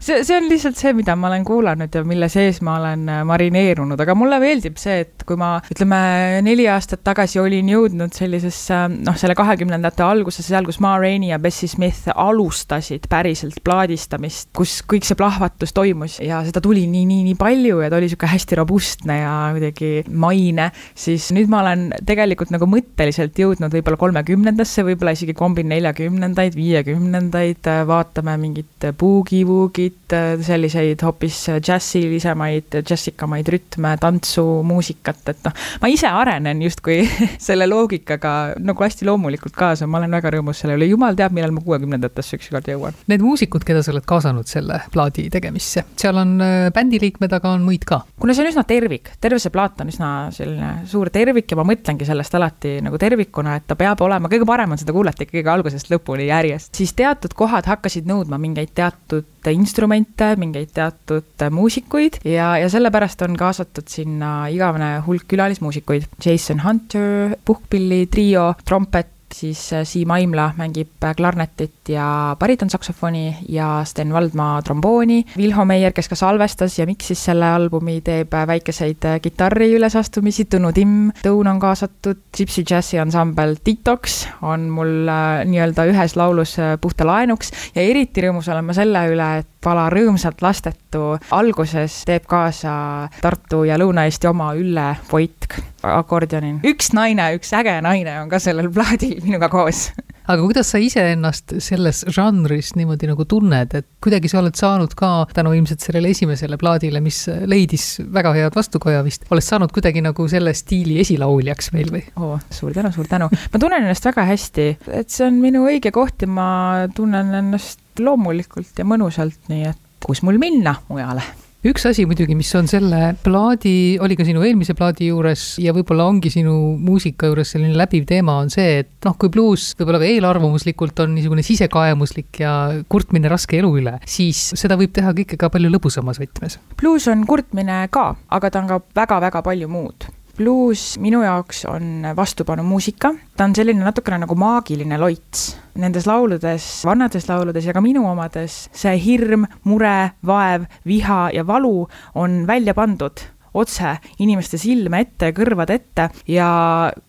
See, 0.00 0.22
see 0.24 0.32
on 0.32 0.46
lihtsalt 0.48 0.78
see, 0.80 0.94
mida 0.96 1.12
ma 1.12 1.28
olen 1.28 1.42
kuulanud 1.44 1.92
ja 1.92 2.00
mille 2.08 2.30
sees 2.32 2.62
ma 2.64 2.78
olen 2.78 3.02
äh, 3.12 3.18
marineerunud, 3.28 4.00
aga 4.00 4.14
mulle 4.16 4.38
meeldib 4.40 4.78
see, 4.80 5.02
et 5.04 5.26
kui 5.28 5.36
ma 5.36 5.50
ütleme, 5.68 5.98
neli 6.40 6.64
aastat 6.72 7.02
tagasi 7.04 7.36
olin 7.42 7.68
jõudnud 7.68 8.16
sellisesse 8.16 8.78
noh, 8.94 9.18
selle 9.20 9.36
kahekümnendate 9.36 10.00
alguses, 10.06 10.48
seal, 10.48 10.64
kus 10.64 10.80
Ma 10.80 10.94
Rainey 10.96 11.34
ja 11.34 11.36
Bessie 11.42 11.68
Smith 11.68 12.08
alustasid 12.14 13.10
päriselt 13.12 13.60
plaadistamist, 13.60 14.48
kus 14.56 14.78
kõik 14.88 15.04
see 15.04 15.18
plahvatus 15.20 15.76
toimus 15.76 16.16
ja 16.24 16.40
seda 16.48 16.64
tuli 16.64 16.86
nii, 16.88 17.04
nii, 17.04 17.20
nii 17.28 17.36
palju 17.36 17.84
ja 17.84 17.92
ta 17.92 18.00
oli 18.00 18.08
niisugune 18.08 18.32
hästi 18.32 18.60
robustne 18.62 19.18
ja 19.20 19.36
kuidagi 19.52 19.92
maine, 20.08 20.70
siis 20.96 21.28
nüüd 21.36 21.52
ma 21.52 21.60
olen 21.60 21.90
tegelikult 22.08 22.56
nagu 22.56 22.70
mõtteliselt 22.72 23.36
jõudnud 23.36 23.76
võib-olla 23.76 24.00
kolmekümnendasse, 24.00 24.88
võib-olla 24.88 25.12
isegi 25.12 25.36
kombin 25.36 25.68
neljakümnendaid, 25.76 26.56
viiekümnendaid, 26.56 27.68
vaatame 28.00 28.36
mingit 28.40 28.88
boogie-woogit, 28.98 30.14
selliseid 30.46 31.02
hoopis 31.04 31.38
džässilisemaid, 31.60 32.80
džässikamaid 32.80 33.48
rütme, 33.52 33.94
tantsu, 34.00 34.44
muusikat, 34.66 35.22
et 35.32 35.44
noh, 35.46 35.56
ma 35.82 35.90
ise 35.92 36.08
arenen 36.10 36.62
justkui 36.64 37.02
selle 37.48 37.68
loogikaga 37.70 38.34
nagu 38.60 38.86
hästi 38.86 39.08
loomulikult 39.08 39.56
kaasa, 39.56 39.88
ma 39.90 40.00
olen 40.00 40.16
väga 40.18 40.34
rõõmus 40.36 40.62
selle 40.62 40.78
üle, 40.78 40.88
jumal 40.90 41.18
teab, 41.18 41.34
millal 41.36 41.54
ma 41.54 41.64
kuuekümnendatesse 41.64 42.40
ükskord 42.40 42.70
jõuan. 42.70 42.96
Need 43.10 43.24
muusikud, 43.24 43.64
keda 43.66 43.84
sa 43.84 43.94
oled 43.94 44.06
kaasanud 44.08 44.48
selle 44.50 44.80
plaadi 44.94 45.28
tegemisse, 45.32 45.84
seal 46.00 46.20
on 46.20 46.36
äh, 46.44 46.68
bändiliikmed, 46.74 47.32
aga 47.36 47.54
on 47.56 47.66
muid 47.66 47.86
ka? 47.88 48.02
kuna 48.20 48.34
see 48.36 48.44
on 48.44 48.50
üsna 48.50 48.64
tervik, 48.68 49.12
terve 49.20 49.38
see 49.40 49.52
plaat 49.52 49.80
on 49.82 49.90
üsna 49.92 50.10
selline 50.34 50.70
suur 50.90 51.10
tervik 51.12 51.50
ja 51.50 51.58
ma 51.58 51.64
mõtlengi 51.68 52.06
sellest 52.08 52.34
alati 52.36 52.76
nagu 52.84 52.98
tervikuna, 53.00 53.56
et 53.60 53.66
ta 53.68 53.76
peab 53.80 54.02
olema, 54.04 54.30
kõige 54.32 54.48
parem 54.48 54.74
on 54.74 54.80
seda 54.80 54.94
kuulata 54.96 55.24
ikkagi 55.24 55.44
algusest 55.50 55.90
lõpuni 55.92 56.28
järjest, 56.28 56.72
siis 56.76 56.92
teatud 56.96 57.34
kohad 57.36 57.68
hakkasid 57.70 57.89
hakkasid 57.90 58.06
nõudma 58.06 58.38
mingeid 58.38 58.70
teatud 58.76 59.48
instrumente, 59.50 60.36
mingeid 60.38 60.70
teatud 60.76 61.42
muusikuid 61.50 62.20
ja, 62.22 62.54
ja 62.60 62.68
sellepärast 62.70 63.24
on 63.26 63.34
kaasatud 63.38 63.88
sinna 63.90 64.46
igavene 64.52 65.00
hulk 65.06 65.26
külalismuusikuid. 65.30 66.06
Jason 66.22 66.62
Hunter, 66.62 67.34
puhkpilli 67.44 68.06
trio, 68.12 68.52
trompet, 68.64 69.10
siis 69.34 69.72
äh, 69.72 69.84
Siim 69.84 70.10
Aimla 70.10 70.50
mängib 70.58 71.04
äh, 71.04 71.14
klarnetit 71.16 71.88
ja 71.88 72.36
baritonssaksofoni 72.38 73.36
ja 73.48 73.82
Sten 73.84 74.12
Valdmaa 74.12 74.62
trombooni. 74.62 75.24
Vilho 75.36 75.64
Meier, 75.64 75.92
kes 75.96 76.08
ka 76.08 76.18
salvestas 76.18 76.78
ja 76.78 76.86
miksis 76.88 77.24
selle 77.30 77.48
albumi, 77.50 78.00
teeb 78.06 78.34
äh, 78.34 78.46
väikeseid 78.50 79.06
kitarri 79.22 79.72
ülesastumisi, 79.76 80.46
Tõnu 80.50 80.72
Timm, 80.76 81.10
Tõun 81.24 81.50
on 81.50 81.60
kaasatud, 81.62 82.24
Gypsy 82.36 82.64
Jazzi 82.68 83.00
ansambel 83.02 83.56
Detox 83.66 84.24
on 84.46 84.68
mul 84.72 85.10
nii-öelda 85.50 85.86
ühes 85.90 86.16
laulus 86.18 86.56
puhta 86.80 87.06
laenuks. 87.08 87.52
Ja 87.74 87.84
eriti 87.84 88.24
rõõmus 88.24 88.50
olen 88.50 88.66
ma 88.66 88.76
selle 88.76 89.04
üle, 89.12 89.30
et 89.42 89.59
pala 89.64 89.88
Rõõmsalt 89.92 90.40
lastetu 90.44 91.16
alguses 91.36 92.02
teeb 92.08 92.26
kaasa 92.30 92.72
Tartu 93.20 93.64
ja 93.68 93.78
Lõuna-Eesti 93.80 94.30
oma 94.30 94.52
Ülle 94.58 94.92
Voitk 95.10 95.58
akordionil. 95.82 96.60
üks 96.66 96.92
naine, 96.96 97.30
üks 97.38 97.52
äge 97.56 97.78
naine 97.84 98.20
on 98.22 98.32
ka 98.32 98.40
sellel 98.42 98.70
plaadil 98.72 99.20
minuga 99.24 99.48
koos 99.52 99.88
aga 100.30 100.44
kuidas 100.44 100.70
sa 100.72 100.78
iseennast 100.82 101.56
selles 101.62 102.04
žanris 102.12 102.74
niimoodi 102.78 103.08
nagu 103.10 103.24
tunned, 103.28 103.74
et 103.74 103.86
kuidagi 104.02 104.30
sa 104.30 104.40
oled 104.42 104.56
saanud 104.58 104.94
ka 104.98 105.10
tänu 105.34 105.52
ilmselt 105.56 105.82
sellele 105.84 106.12
esimesele 106.14 106.58
plaadile, 106.60 107.02
mis 107.04 107.24
leidis 107.50 107.86
väga 108.14 108.34
head 108.36 108.56
vastukoja 108.56 109.02
vist, 109.06 109.26
oled 109.32 109.44
saanud 109.44 109.74
kuidagi 109.74 110.04
nagu 110.04 110.28
selle 110.30 110.54
stiili 110.56 111.00
esilauljaks 111.02 111.72
meil 111.76 111.90
või? 111.94 112.04
oo, 112.20 112.38
suur 112.54 112.74
tänu, 112.76 112.92
suur 112.94 113.10
tänu. 113.10 113.30
ma 113.30 113.62
tunnen 113.62 113.86
ennast 113.86 114.06
väga 114.10 114.26
hästi, 114.30 114.68
et 115.00 115.10
see 115.10 115.26
on 115.26 115.40
minu 115.42 115.66
õige 115.68 115.92
koht 115.94 116.22
ja 116.22 116.30
ma 116.30 116.50
tunnen 116.94 117.34
ennast 117.42 117.82
loomulikult 118.04 118.78
ja 118.78 118.88
mõnusalt, 118.88 119.40
nii 119.52 119.70
et 119.70 119.86
kus 120.04 120.24
mul 120.26 120.40
minna 120.40 120.78
mujale 120.88 121.24
üks 121.60 121.84
asi 121.84 122.06
muidugi, 122.08 122.32
mis 122.38 122.48
on 122.56 122.68
selle 122.70 123.10
plaadi, 123.20 123.98
oli 124.00 124.16
ka 124.16 124.24
sinu 124.24 124.40
eelmise 124.46 124.72
plaadi 124.76 125.10
juures 125.10 125.42
ja 125.60 125.74
võib-olla 125.76 126.06
ongi 126.08 126.32
sinu 126.32 126.54
muusika 126.80 127.28
juures 127.28 127.52
selline 127.52 127.76
läbiv 127.76 128.06
teema, 128.08 128.38
on 128.40 128.48
see, 128.52 128.78
et 128.80 128.92
noh, 129.04 129.16
kui 129.20 129.28
bluus 129.32 129.70
võib-olla 129.76 130.00
ka 130.00 130.08
eelarvamuslikult 130.08 131.02
on 131.04 131.12
niisugune 131.18 131.44
sisekaemuslik 131.44 132.40
ja 132.40 132.54
kurtmine 132.88 133.28
raske 133.32 133.60
elu 133.60 133.74
üle, 133.82 133.98
siis 134.08 134.40
seda 134.56 134.78
võib 134.80 134.94
teha 134.96 135.12
kõike 135.16 135.36
ka 135.40 135.52
palju 135.52 135.72
lõbusamas 135.74 136.22
võtmes. 136.22 136.56
bluus 136.80 137.10
on 137.12 137.26
kurtmine 137.28 137.82
ka, 137.92 138.14
aga 138.32 138.50
ta 138.50 138.64
on 138.64 138.72
ka 138.72 138.80
väga-väga 139.02 139.44
palju 139.44 139.68
muud 139.68 140.08
bluus 140.40 140.96
minu 141.02 141.20
jaoks 141.20 141.64
on 141.68 142.06
vastupanumuusika, 142.16 143.12
ta 143.36 143.44
on 143.44 143.54
selline 143.56 143.84
natukene 143.84 144.22
nagu 144.22 144.36
maagiline 144.40 144.96
loits. 145.00 145.50
Nendes 145.80 146.08
lauludes, 146.08 146.68
vanades 146.88 147.28
lauludes 147.28 147.68
ja 147.68 147.74
ka 147.76 147.82
minu 147.84 148.06
omades, 148.08 148.62
see 148.72 148.96
hirm, 149.04 149.44
mure, 149.68 150.14
vaev, 150.26 150.64
viha 150.88 151.20
ja 151.36 151.44
valu 151.46 151.84
on 152.20 152.42
välja 152.48 152.74
pandud 152.74 153.26
otse 153.54 153.96
inimeste 154.22 154.58
silme 154.62 155.00
ette 155.02 155.32
kõrvade 155.34 155.74
ette 155.74 156.10
ja 156.30 156.50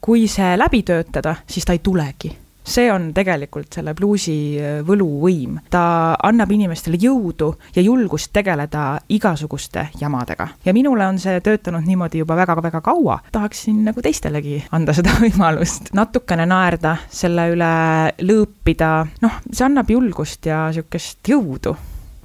kui 0.02 0.26
see 0.28 0.56
läbi 0.58 0.82
töötada, 0.84 1.38
siis 1.46 1.68
ta 1.68 1.78
ei 1.78 1.84
tulegi 1.86 2.34
see 2.64 2.92
on 2.92 3.10
tegelikult 3.14 3.74
selle 3.74 3.94
bluusi 3.98 4.36
äh, 4.60 4.80
võluvõim. 4.86 5.60
ta 5.70 6.16
annab 6.24 6.52
inimestele 6.52 7.00
jõudu 7.02 7.54
ja 7.76 7.82
julgust 7.82 8.32
tegeleda 8.34 9.02
igasuguste 9.10 9.88
jamadega. 10.00 10.48
ja 10.66 10.74
minule 10.74 11.08
on 11.08 11.20
see 11.20 11.40
töötanud 11.42 11.86
niimoodi 11.88 12.22
juba 12.22 12.36
väga-väga 12.36 12.82
kaua. 12.82 13.20
tahaksin 13.32 13.84
nagu 13.86 14.02
teistelegi 14.02 14.64
anda 14.72 14.94
seda 14.94 15.16
võimalust, 15.24 15.94
natukene 15.94 16.46
naerda, 16.46 16.98
selle 17.10 17.50
üle 17.56 17.74
lõõpida, 18.22 18.92
noh, 19.22 19.42
see 19.52 19.66
annab 19.66 19.90
julgust 19.90 20.46
ja 20.46 20.68
niisugust 20.70 21.28
jõudu. 21.28 21.76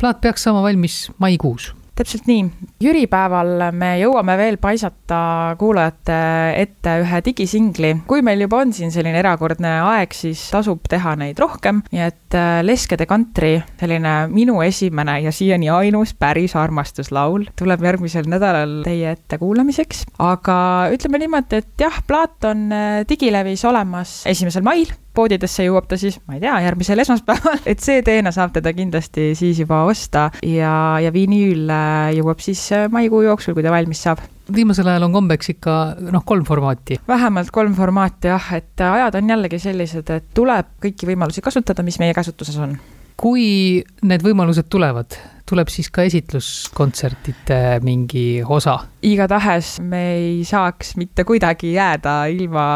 plaat 0.00 0.20
peaks 0.20 0.46
saama 0.46 0.62
valmis 0.62 1.06
maikuus 1.18 1.75
täpselt 1.96 2.26
nii, 2.28 2.44
jüripäeval 2.82 3.70
me 3.76 3.94
jõuame 4.00 4.36
veel 4.38 4.58
paisata 4.60 5.18
kuulajate 5.60 6.18
ette 6.60 6.96
ühe 7.02 7.20
digisingli. 7.24 7.92
kui 8.08 8.24
meil 8.26 8.44
juba 8.44 8.60
on 8.64 8.74
siin 8.76 8.92
selline 8.92 9.18
erakordne 9.22 9.72
aeg, 9.86 10.12
siis 10.16 10.42
tasub 10.52 10.84
teha 10.90 11.16
neid 11.16 11.40
rohkem, 11.40 11.82
nii 11.92 12.04
et 12.04 12.36
äh, 12.36 12.60
Leskede 12.66 13.06
kantri, 13.08 13.54
selline 13.80 14.14
minu 14.32 14.60
esimene 14.64 15.18
ja 15.24 15.32
siiani 15.32 15.70
ainus 15.72 16.12
päris 16.18 16.56
armastuslaul 16.58 17.48
tuleb 17.56 17.84
järgmisel 17.88 18.28
nädalal 18.28 18.82
teie 18.86 19.16
ette 19.16 19.40
kuulamiseks. 19.40 20.04
aga 20.18 20.58
ütleme 20.92 21.22
niimoodi, 21.24 21.62
et 21.62 21.86
jah, 21.86 22.02
plaat 22.06 22.50
on 22.50 22.68
äh, 22.72 23.00
digilevis 23.08 23.64
olemas 23.64 24.20
esimesel 24.28 24.66
mail 24.66 24.92
poodidesse 25.16 25.66
jõuab 25.66 25.88
ta 25.90 25.98
siis, 26.00 26.18
ma 26.28 26.36
ei 26.36 26.44
tea, 26.44 26.54
järgmisel 26.66 27.02
esmaspäeval, 27.04 27.60
et 27.70 27.82
CD-na 27.82 28.32
saab 28.34 28.54
teda 28.56 28.72
kindlasti 28.76 29.32
siis 29.38 29.60
juba 29.64 29.82
osta 29.88 30.28
ja, 30.44 30.72
ja 31.02 31.12
vinüül 31.14 31.66
äh, 31.72 32.14
jõuab 32.18 32.42
siis 32.44 32.62
äh, 32.76 32.88
maikuu 32.92 33.24
jooksul, 33.26 33.56
kui 33.56 33.66
ta 33.66 33.74
valmis 33.74 34.04
saab 34.06 34.24
viimasel 34.54 34.86
ajal 34.86 35.06
on 35.08 35.14
kombeks 35.14 35.50
ikka 35.56 35.76
noh, 36.12 36.24
kolm 36.24 36.44
formaati. 36.46 37.00
vähemalt 37.08 37.50
kolm 37.54 37.74
formaati 37.74 38.30
jah, 38.30 38.50
et 38.54 38.80
ajad 38.80 39.18
on 39.18 39.32
jällegi 39.34 39.58
sellised, 39.62 40.10
et 40.10 40.28
tuleb 40.34 40.76
kõiki 40.82 41.08
võimalusi 41.08 41.42
kasutada, 41.42 41.82
mis 41.86 41.98
meie 42.02 42.14
käsutuses 42.14 42.58
on. 42.62 42.76
kui 43.16 43.82
need 44.06 44.22
võimalused 44.22 44.68
tulevad, 44.70 45.18
tuleb 45.46 45.70
siis 45.70 45.90
ka 45.94 46.04
esitluskontsertide 46.06 47.60
mingi 47.86 48.42
osa? 48.42 48.78
igatahes 49.06 49.76
me 49.86 50.02
ei 50.16 50.42
saaks 50.46 50.96
mitte 50.98 51.24
kuidagi 51.28 51.74
jääda 51.76 52.18
ilma 52.32 52.66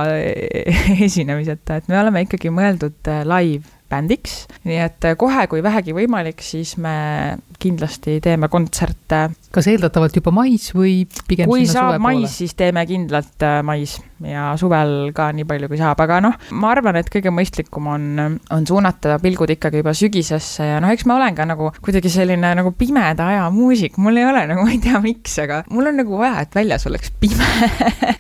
esinemiseta, 1.09 1.81
et 1.81 1.91
me 1.91 1.99
oleme 2.01 2.25
ikkagi 2.27 2.53
mõeldud 2.55 3.13
live 3.27 3.81
bändiks, 3.91 4.45
nii 4.69 4.79
et 4.85 5.09
kohe, 5.19 5.47
kui 5.51 5.63
vähegi 5.65 5.95
võimalik, 5.97 6.43
siis 6.45 6.77
me 6.81 6.95
kindlasti 7.61 8.21
teeme 8.23 8.49
kontserte. 8.53 9.25
kas 9.53 9.69
eeldatavalt 9.73 10.21
juba 10.21 10.33
mais 10.35 10.71
või 10.77 11.03
pigem 11.29 11.51
kui 11.51 11.67
saab 11.69 11.99
mais, 12.03 12.39
siis 12.41 12.55
teeme 12.59 12.87
kindlalt 12.89 13.47
äh, 13.47 13.61
mais 13.67 13.99
ja 14.27 14.51
suvel 14.61 15.13
ka 15.17 15.31
nii 15.37 15.47
palju, 15.49 15.71
kui 15.71 15.81
saab, 15.81 16.01
aga 16.05 16.21
noh, 16.25 16.37
ma 16.61 16.73
arvan, 16.75 16.99
et 17.01 17.11
kõige 17.13 17.33
mõistlikum 17.35 17.89
on, 17.91 18.37
on 18.53 18.67
suunata 18.69 19.19
pilgud 19.23 19.55
ikkagi 19.57 19.81
juba 19.83 19.95
sügisesse 19.97 20.67
ja 20.67 20.81
noh, 20.83 20.93
eks 20.93 21.07
ma 21.09 21.17
olen 21.19 21.37
ka 21.39 21.47
nagu 21.49 21.71
kuidagi 21.81 22.13
selline 22.13 22.53
nagu 22.59 22.73
pimeda 22.77 23.31
aja 23.33 23.47
muusik, 23.55 23.99
mul 24.01 24.21
ei 24.21 24.27
ole 24.29 24.45
nagu, 24.51 24.65
ma 24.67 24.75
ei 24.75 24.83
tea, 24.83 25.01
miks, 25.05 25.39
aga 25.45 25.63
mul 25.73 25.91
on 25.91 26.01
nagu 26.03 26.21
vaja, 26.21 26.45
et 26.45 26.57
väljas 26.57 26.87
oleks 26.91 27.13
pime 27.23 27.49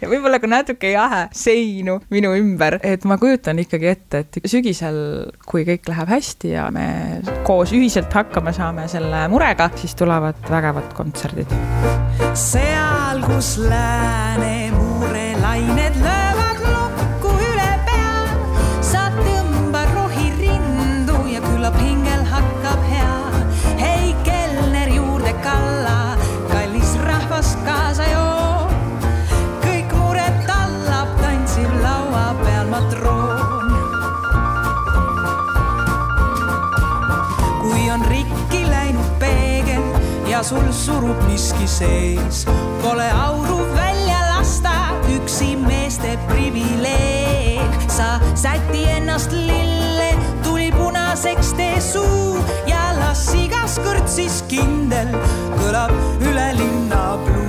ja 0.01 0.09
võib-olla 0.13 0.41
ka 0.43 0.51
natuke 0.51 0.95
jahe 0.95 1.27
seinu 1.37 1.99
minu 2.13 2.33
ümber, 2.39 2.79
et 2.87 3.05
ma 3.09 3.19
kujutan 3.21 3.61
ikkagi 3.63 3.91
ette, 3.93 4.25
et 4.25 4.41
sügisel, 4.51 5.01
kui 5.49 5.67
kõik 5.69 5.89
läheb 5.91 6.11
hästi 6.11 6.55
ja 6.55 6.69
me 6.75 6.87
koos 7.47 7.75
ühiselt 7.77 8.13
hakkama 8.15 8.55
saame 8.57 8.87
selle 8.91 9.27
murega, 9.33 9.71
siis 9.81 9.97
tulevad 9.99 10.39
vägevad 10.51 10.95
kontserdid. 10.97 11.53
seal, 12.39 13.23
kus 13.27 13.57
lääne 13.65 14.71
muurelained 14.75 15.90
ja 40.41 40.45
sul 40.45 40.73
surub 40.73 41.19
miski 41.29 41.67
sees, 41.69 42.47
pole 42.81 43.05
auru 43.13 43.59
välja 43.75 44.21
lasta, 44.31 44.73
üksi 45.13 45.51
meeste 45.57 46.15
privileeg. 46.31 47.77
sa 47.89 48.17
säti 48.35 48.87
ennast 48.89 49.33
lille, 49.33 50.15
tuli 50.43 50.71
punaseks 50.73 51.53
tee 51.61 51.77
suu 51.81 52.41
ja 52.67 52.81
las 53.03 53.27
igas 53.37 53.77
kõrtsis 53.85 54.41
kindel 54.49 55.13
kõlab 55.61 55.93
üle 56.25 56.49
linna 56.57 57.05
bluus. 57.21 57.40